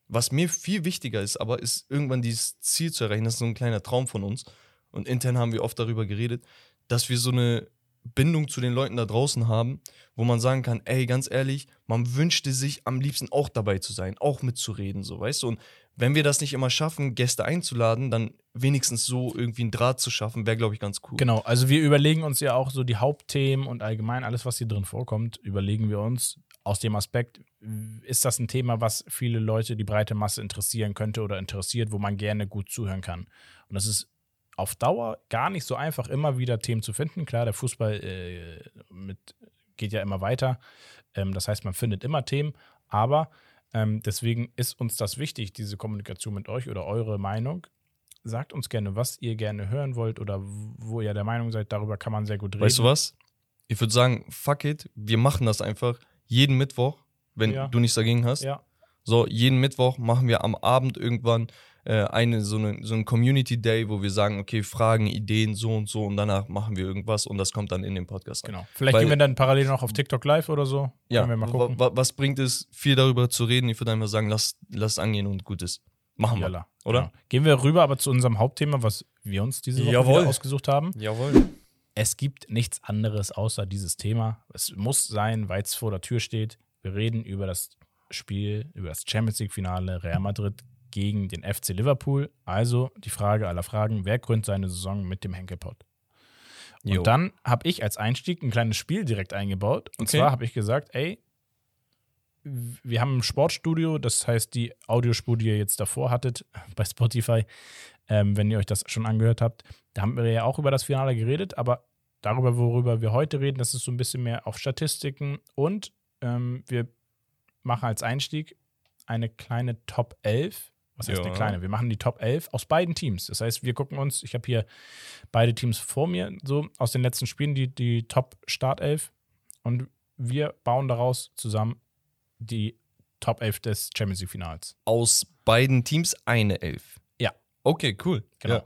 [0.09, 3.25] Was mir viel wichtiger ist, aber ist irgendwann dieses Ziel zu erreichen.
[3.25, 4.45] Das ist so ein kleiner Traum von uns.
[4.91, 6.45] Und intern haben wir oft darüber geredet,
[6.89, 7.67] dass wir so eine
[8.15, 9.81] Bindung zu den Leuten da draußen haben,
[10.17, 13.93] wo man sagen kann, ey, ganz ehrlich, man wünschte sich am liebsten auch dabei zu
[13.93, 15.49] sein, auch mitzureden, so, weißt du?
[15.49, 15.61] Und
[15.95, 20.11] wenn wir das nicht immer schaffen, Gäste einzuladen, dann wenigstens so irgendwie einen Draht zu
[20.11, 21.17] schaffen, wäre, glaube ich, ganz cool.
[21.17, 24.67] Genau, also wir überlegen uns ja auch so die Hauptthemen und allgemein alles, was hier
[24.67, 27.41] drin vorkommt, überlegen wir uns aus dem Aspekt,
[28.03, 31.99] ist das ein Thema, was viele Leute, die breite Masse interessieren könnte oder interessiert, wo
[31.99, 33.27] man gerne gut zuhören kann.
[33.69, 34.09] Und das ist
[34.57, 37.25] auf Dauer gar nicht so einfach, immer wieder Themen zu finden.
[37.25, 39.19] Klar, der Fußball äh, mit,
[39.77, 40.61] geht ja immer weiter.
[41.15, 42.53] Ähm, das heißt, man findet immer Themen,
[42.89, 43.31] aber
[43.73, 47.67] ähm, deswegen ist uns das wichtig, diese Kommunikation mit euch oder eure Meinung.
[48.25, 51.97] Sagt uns gerne, was ihr gerne hören wollt oder wo ihr der Meinung seid, darüber
[51.97, 52.65] kann man sehr gut reden.
[52.65, 53.17] Weißt du was?
[53.67, 56.99] Ich würde sagen, fuck it, wir machen das einfach jeden Mittwoch,
[57.35, 57.69] wenn Ja.
[57.69, 58.43] du nichts dagegen hast.
[58.43, 58.63] Ja,
[59.05, 61.49] So, jeden Mittwoch machen wir am Abend irgendwann
[61.85, 65.75] äh, eine, so, eine, so ein Community Day, wo wir sagen, okay, Fragen, Ideen, so
[65.75, 68.45] und so und danach machen wir irgendwas und das kommt dann in den Podcast.
[68.45, 68.65] Genau.
[68.73, 70.93] Vielleicht Weil- gehen wir dann parallel noch auf TikTok live oder so.
[71.09, 73.69] Ja, was bringt es, viel darüber zu reden?
[73.69, 75.83] Ich würde einfach sagen, lass, lass angehen und gut ist.
[76.15, 76.43] Machen wir.
[76.43, 76.67] Jalla.
[76.85, 77.01] oder?
[77.01, 77.13] Genau.
[77.31, 80.93] Gehen wir rüber aber zu unserem Hauptthema, was wir uns diese Woche ausgesucht haben.
[80.97, 81.47] Jawohl.
[81.95, 84.45] Es gibt nichts anderes außer dieses Thema.
[84.55, 86.59] Es muss sein, weil es vor der Tür steht.
[86.83, 87.71] Wir reden über das
[88.11, 92.31] Spiel, über das Champions League-Finale Real Madrid gegen den FC Liverpool.
[92.45, 95.85] Also die Frage aller Fragen: Wer krönt seine Saison mit dem Henkelpott?
[96.85, 97.03] Und Jo.
[97.03, 99.91] dann habe ich als Einstieg ein kleines Spiel direkt eingebaut.
[99.99, 100.19] Und Okay.
[100.19, 101.23] zwar habe ich gesagt: Ey,
[102.45, 106.45] wir haben ein Sportstudio, das heißt die Audiospur, die ihr jetzt davor hattet
[106.77, 107.45] bei Spotify,
[108.13, 109.65] ähm, wenn ihr euch das schon angehört habt.
[109.95, 111.87] Da haben wir ja auch über das Finale geredet, aber
[112.21, 116.63] darüber, worüber wir heute reden, das ist so ein bisschen mehr auf Statistiken und ähm,
[116.69, 116.89] wir
[117.63, 118.59] machen als Einstieg
[119.07, 120.73] eine kleine Top 11.
[120.97, 121.25] Was heißt ja.
[121.25, 121.63] eine kleine?
[121.63, 123.27] Wir machen die Top 11 aus beiden Teams.
[123.27, 124.67] Das heißt, wir gucken uns, ich habe hier
[125.33, 129.11] beide Teams vor mir, so aus den letzten Spielen die, die Top Startelf
[129.63, 131.81] und wir bauen daraus zusammen
[132.39, 132.77] die
[133.21, 134.77] Top 11 des Champions League Finals.
[134.85, 137.01] Aus beiden Teams eine Elf.
[137.65, 138.23] Okay, cool.
[138.41, 138.55] Genau.
[138.57, 138.63] Ja.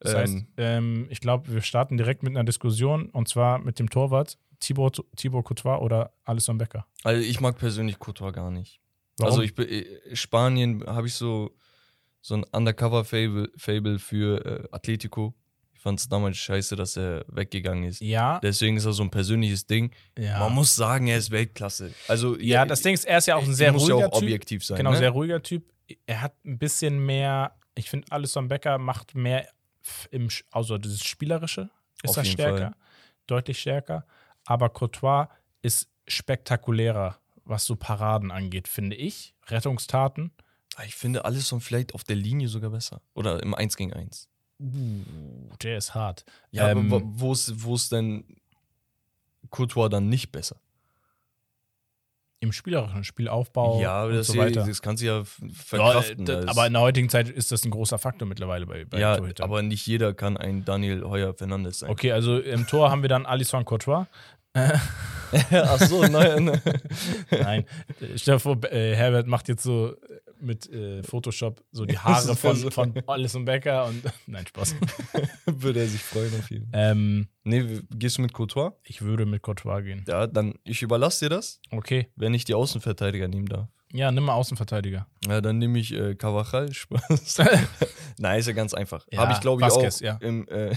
[0.00, 3.78] Das heißt, Ähm, ähm, ich glaube, wir starten direkt mit einer Diskussion und zwar mit
[3.78, 6.86] dem Torwart Thibaut, Thibaut Courtois oder Alisson Becker.
[7.04, 8.80] Also ich mag persönlich Courtois gar nicht.
[9.18, 9.32] Warum?
[9.32, 11.50] Also ich äh, Spanien habe ich so
[12.20, 15.34] so ein Undercover Fable, Fable für äh, Atletico.
[15.72, 18.00] Ich fand es damals scheiße, dass er weggegangen ist.
[18.00, 19.92] ja, Deswegen ist er so ein persönliches Ding.
[20.18, 20.40] ja.
[20.40, 21.92] Man muss sagen, er ist Weltklasse.
[22.08, 24.18] Also ja, das Ding ist, er ist ja auch ein sehr muss ja ruhiger auch
[24.18, 24.22] Typ.
[24.24, 24.76] objektiv sein.
[24.76, 24.96] Genau, ne?
[24.98, 25.64] sehr ruhiger Typ.
[26.06, 29.48] Er hat ein bisschen mehr, ich finde, Alisson Becker macht mehr
[30.10, 31.70] im, also das Spielerische
[32.02, 32.74] ist Auf jeden stärker, Fall.
[33.26, 34.06] deutlich stärker.
[34.44, 35.28] Aber Courtois
[35.62, 39.34] ist spektakulärer, was so Paraden angeht, finde ich.
[39.46, 40.32] Rettungstaten.
[40.76, 43.00] Ah, Ich finde Alisson vielleicht auf der Linie sogar besser.
[43.14, 44.28] Oder im 1 gegen 1.
[44.60, 45.04] Uh,
[45.62, 46.24] der ist hart.
[46.50, 48.24] Ja, Ähm, aber wo- wo ist, wo ist denn
[49.50, 50.60] Courtois dann nicht besser?
[52.40, 54.64] Im spielerischen Spielaufbau ja, und das, so weiter.
[54.64, 56.24] das kannst du ja Ja, verkraften.
[56.24, 59.16] Das- aber in der heutigen Zeit ist das ein großer Faktor mittlerweile bei, bei ja,
[59.16, 59.44] Torhütern.
[59.44, 61.90] aber nicht jeder kann ein Daniel Heuer Fernandes sein.
[61.90, 64.06] Okay, also im Tor haben wir dann Alisson Courtois.
[64.54, 66.60] Ach so, nein.
[67.30, 67.64] Nein,
[68.00, 69.96] äh, stell dir vor, äh, Herbert macht jetzt so äh,
[70.40, 74.74] mit äh, Photoshop so die Haare von, von Alisson Becker und nein, Spaß.
[75.46, 76.90] Würde er sich freuen auf jeden Fall.
[76.92, 78.72] ähm, Nee, gehst du mit Courtois?
[78.84, 80.04] ich würde mit Courtois gehen.
[80.06, 83.68] Ja, dann ich überlasse dir das, Okay, wenn ich die Außenverteidiger nehmen darf.
[83.92, 85.06] ja, nimm mal Außenverteidiger.
[85.26, 86.72] Ja, dann nehme ich äh, Carvajal.
[86.72, 87.38] Spaß.
[88.18, 89.06] Nein, ist ja ganz einfach.
[89.10, 90.18] Ja, Habe ich, glaube ich, auch ja.
[90.20, 90.76] im, äh,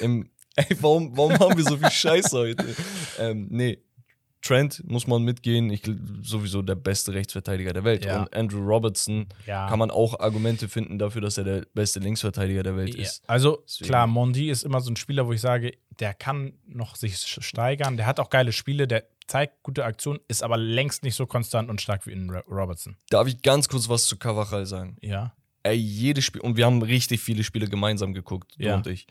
[0.00, 2.64] im Ey, warum, warum haben wir so viel Scheiß heute?
[3.18, 3.82] Ähm, nee,
[4.44, 5.70] Trent muss man mitgehen.
[5.70, 5.82] Ich
[6.22, 8.04] sowieso der beste Rechtsverteidiger der Welt.
[8.04, 8.20] Ja.
[8.20, 9.68] Und Andrew Robertson Ja.
[9.68, 13.22] kann man auch Argumente finden dafür, dass er der beste Linksverteidiger der Welt Ja, ist.
[13.28, 13.88] Also Deswegen.
[13.88, 17.96] klar, Mondi ist immer so ein Spieler, wo ich sage, der kann noch sich steigern.
[17.96, 21.70] Der hat auch geile Spiele, der zeigt gute Aktionen, ist aber längst nicht so konstant
[21.70, 22.96] und stark wie in Ro- Robertson.
[23.08, 24.98] Darf ich ganz kurz was zu Carvajal sagen?
[25.00, 25.34] Ja.
[25.62, 28.74] Ey, jedes Spiel, und wir haben richtig viele Spiele gemeinsam geguckt, du Ja.
[28.74, 29.06] und ich.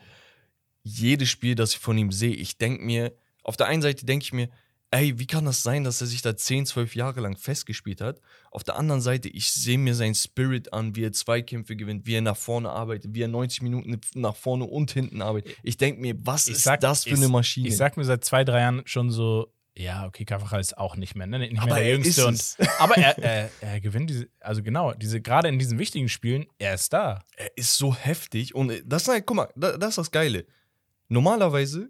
[0.84, 4.24] Jedes Spiel, das ich von ihm sehe, ich denke mir, auf der einen Seite denke
[4.24, 4.50] ich mir,
[4.94, 8.22] ey, wie kann das sein, dass er sich da 10, 12 Jahre lang festgespielt hat?
[8.52, 12.16] Auf der anderen Seite, ich sehe mir seinen Spirit an, wie er Zweikämpfe gewinnt, wie
[12.16, 15.56] er nach vorne arbeitet, wie er 90 Minuten nach vorne und hinten arbeitet.
[15.64, 17.68] Ich denke mir, was Ich ist sag- das für ich- eine Maschine?
[17.68, 21.16] Ich sag mir seit zwei, drei Jahren schon so, ja, okay, Carvajal ist auch nicht
[21.16, 21.40] mehr, ne?
[21.40, 22.28] nicht mehr Aber der er Jüngste.
[22.28, 26.46] Und, aber er, er, er gewinnt diese, also genau, diese, gerade in diesen wichtigen Spielen,
[26.60, 27.24] er ist da.
[27.38, 30.46] er ist so heftig und äh, das, guck mal, da- das ist das Geile.
[31.10, 31.90] Normalerweise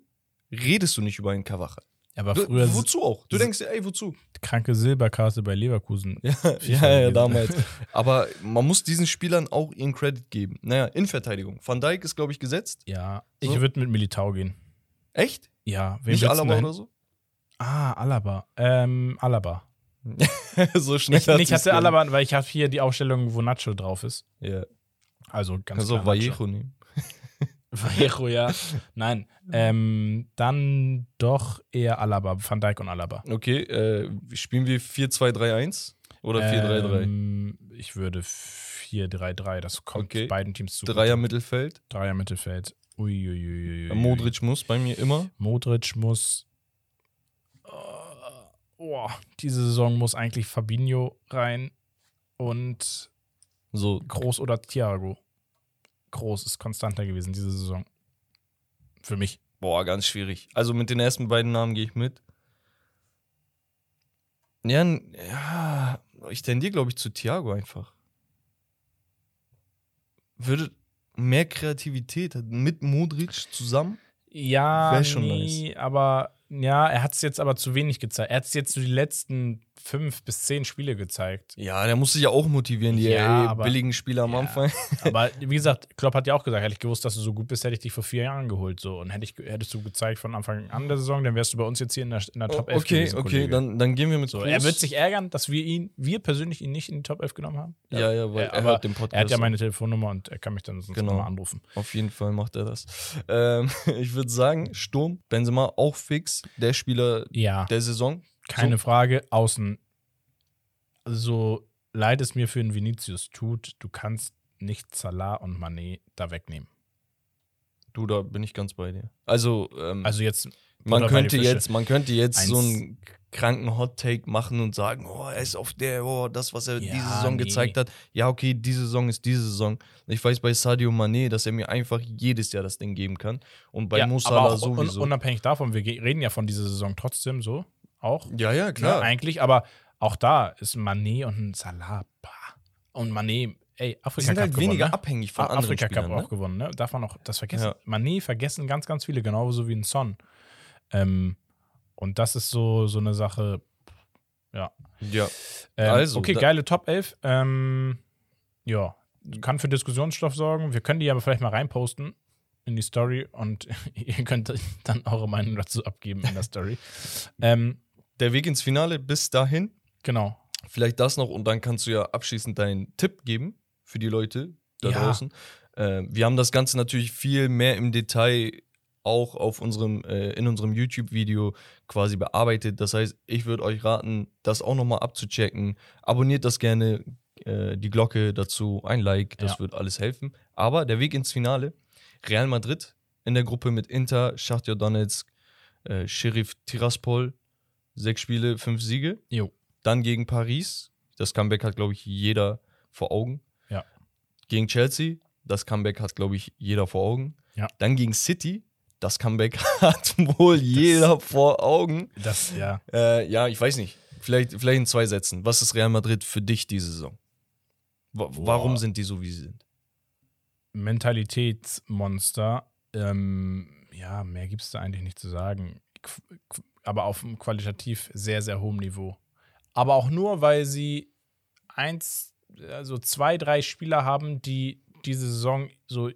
[0.52, 1.84] redest du nicht über einen Carvajal.
[2.16, 3.26] Aber Du, früher wozu auch?
[3.28, 4.14] Du denkst dir, ey, wozu?
[4.42, 6.20] kranke Silberkarte bei Leverkusen.
[6.62, 7.52] Ja, ja, ja, damals.
[7.94, 10.60] Aber man muss diesen Spielern auch ihren Credit geben.
[10.62, 11.60] Naja, in Verteidigung.
[11.66, 12.82] Van Dijk ist, glaube ich, gesetzt.
[12.86, 13.62] Ja, ich So.
[13.62, 14.54] würde mit Militao gehen.
[15.14, 15.50] Echt?
[15.66, 16.90] Ja, wen Nicht du Alaba oder so?
[17.58, 18.46] Ah, Alaba.
[18.58, 19.64] Ähm, Alaba.
[20.74, 21.20] so schnell.
[21.20, 21.74] Ich, ich hatte.
[21.74, 24.26] Alaba, weil ich habe hier die Aufstellung, wo Nacho drauf ist.
[24.42, 24.64] Ja.
[25.30, 26.28] Also ganz Kannst du auch klar Nacho.
[26.40, 26.76] Vallejo nehmen.
[27.74, 28.54] Vallejo, ja.
[28.96, 29.28] Nein.
[29.52, 33.24] Ähm, dann doch eher Alaba, Van Dijk und Alaba.
[33.30, 37.04] Okay, äh, spielen wir 4-2-3-1 oder 4-3-3?
[37.04, 40.28] Ähm, ich würde 4-3-3, das kommt Okay.
[40.28, 40.86] beiden Teams zu.
[40.86, 41.82] Dreier Mittelfeld.
[41.90, 42.76] Dreier Mittelfeld.
[42.98, 43.94] Uiuiuiui.
[43.96, 45.30] Modric muss bei mir immer.
[45.38, 46.46] Modric muss.
[47.66, 47.70] Äh,
[48.78, 49.08] Oh,
[49.40, 51.72] diese Saison muss eigentlich Fabinho rein
[52.38, 53.10] und
[53.72, 55.18] So, Groß oder Thiago.
[56.14, 57.86] Groß ist konstanter gewesen diese Saison.
[59.02, 59.40] Für mich.
[59.60, 60.48] boah, ganz schwierig.
[60.54, 62.22] Also mit den ersten beiden Namen gehe ich mit.
[64.64, 66.00] Ja, ja,
[66.30, 67.94] ich tendiere, glaube ich, zu Thiago einfach.
[70.38, 70.72] Würde
[71.16, 73.98] mehr Kreativität mit Modric zusammen.
[74.30, 78.30] Ja, schon nee, aber ja, er hat es jetzt aber zu wenig gezeigt.
[78.30, 81.54] Er hat es jetzt so die letzten fünf bis zehn Spiele gezeigt.
[81.58, 84.40] Ja, der muss sich ja auch motivieren, die Ja, aber- billigen Spieler am Ja.
[84.40, 84.72] Anfang.
[85.04, 87.48] Aber wie gesagt, Klopp hat ja auch gesagt, hätte ich gewusst, dass du so gut
[87.48, 88.80] bist, hätte ich dich vor vier Jahren geholt.
[88.80, 89.00] So.
[89.02, 91.66] Und hätte ich, hättest du gezeigt von Anfang an der Saison, dann wärst du bei
[91.66, 93.96] uns jetzt hier in der, in der Top 11 Oh, okay, gewesen, okay, dann, dann
[93.96, 96.88] gehen wir mit so, er wird sich ärgern, dass wir ihn, wir persönlich ihn nicht
[96.90, 97.76] in die Top 11 genommen haben.
[97.92, 99.14] Ja, ja, weil Ja, er aber hört den Podcast.
[99.14, 101.12] Er hat ja meine Telefonnummer und er kann mich dann sonst Genau.
[101.12, 101.62] nochmal anrufen.
[101.76, 102.86] Auf jeden Fall macht er das.
[103.28, 103.70] Ähm,
[104.00, 108.22] ich würde sagen, Sturm, Benzema auch fix, der Spieler Ja, der Saison.
[108.48, 108.84] Keine so.
[108.84, 109.24] Frage.
[109.30, 109.78] Außen,
[111.06, 116.32] so leid es mir für den Vinicius tut, du kannst nicht Salah und Mané da
[116.32, 116.68] wegnehmen.
[117.94, 119.10] Du, da bin ich ganz bei dir.
[119.26, 120.48] Also, ähm, Also jetzt
[120.86, 122.98] man könnte jetzt, man könnte jetzt Eins- so einen
[123.32, 126.80] kranken Hot Take machen und sagen, oh, er ist auf der, oh, das, was er
[126.80, 127.44] Ja, diese Saison nee.
[127.44, 127.92] gezeigt hat.
[128.12, 129.80] Ja, okay, diese Saison ist diese Saison.
[130.08, 133.40] Ich weiß bei Sadio Mané, dass er mir einfach jedes Jahr das Ding geben kann.
[133.72, 135.02] Und bei ja, Mo Salah auch un sowieso.
[135.02, 137.66] unabhängig davon, wir reden ja von dieser Saison trotzdem so,
[138.04, 138.28] auch.
[138.38, 138.98] ja, ja, Klar.
[138.98, 139.02] klar.
[139.02, 139.64] eigentlich, aber
[140.00, 142.06] auch da ist Mané und ein Salah.
[142.22, 142.30] Bah.
[142.92, 144.94] Und Mané, ey, Afrika sind Cup halt gewonnen, weniger ne?
[144.94, 146.12] abhängig von anderen Afrika Cup Spielern.
[146.20, 146.28] auch Ne?
[146.28, 146.72] gewonnen, ne?
[146.76, 147.66] Darf man auch das vergessen.
[147.68, 147.76] Ja.
[147.86, 150.18] Mané vergessen ganz, ganz viele, genauso wie ein Son.
[150.92, 151.38] Ähm,
[151.96, 153.62] und das ist so, so eine Sache.
[154.52, 154.72] Ja.
[155.78, 157.18] Ähm, Also, okay, geile Top 11.
[157.24, 157.98] Ähm,
[158.66, 158.96] ja,
[159.42, 160.74] kann für Diskussionsstoff sorgen.
[160.74, 162.14] Wir können die aber vielleicht mal reinposten
[162.66, 166.78] in die Story und ihr könnt dann eure Meinung dazu abgeben in der Story.
[167.42, 167.80] ähm,
[168.24, 169.70] Der Weg ins Finale bis dahin.
[170.02, 170.40] genau.
[170.70, 174.54] Vielleicht das noch und dann kannst du ja abschließend deinen Tipp geben für die Leute
[174.80, 175.00] da Ja.
[175.04, 175.30] draußen.
[175.76, 178.50] Äh, wir haben das Ganze natürlich viel mehr im Detail
[179.04, 181.54] auch auf unserem, äh, in unserem YouTube-Video
[181.90, 182.80] quasi bearbeitet.
[182.80, 185.78] Das heißt, ich würde euch raten, das auch nochmal abzuchecken.
[186.02, 187.04] Abonniert das gerne,
[187.44, 189.60] äh, die Glocke dazu, ein Like, das Ja.
[189.60, 190.34] wird alles helfen.
[190.54, 191.74] Aber der Weg ins Finale,
[192.26, 195.28] Real Madrid in der Gruppe mit Inter, Shakhtar Donetsk,
[195.84, 197.34] äh, Sheriff Tiraspol,
[197.96, 199.20] sechs Spiele, fünf Siege.
[199.30, 199.52] Jo.
[199.84, 200.92] Dann gegen Paris.
[201.18, 202.60] Das Comeback hat, glaube ich, jeder
[202.92, 203.42] vor Augen.
[203.70, 203.84] Ja.
[204.48, 205.18] Gegen Chelsea.
[205.46, 207.36] Das Comeback hat, glaube ich, jeder vor Augen.
[207.56, 207.68] Ja.
[207.78, 208.64] Dann gegen City.
[209.00, 212.10] Das Comeback hat wohl jeder vor Augen.
[212.16, 212.82] Das, ja.
[212.94, 213.98] Äh, ja, ich weiß nicht.
[214.22, 215.46] Vielleicht, vielleicht in zwei Sätzen.
[215.46, 217.18] Was ist Real Madrid für dich diese Saison?
[218.14, 218.46] Wa- Boah.
[218.48, 219.66] Warum sind die so, wie sie sind?
[220.72, 222.66] Mentalitätsmonster.
[222.94, 225.82] Ähm, ja, mehr gibt es da eigentlich nicht zu sagen.
[226.02, 226.22] Qu
[226.84, 229.18] aber auf einem qualitativ sehr, sehr hohem Niveau.
[229.74, 231.12] Aber auch nur, weil sie
[231.68, 232.34] eins,
[232.70, 236.12] also zwei, drei Spieler haben, die diese Saison so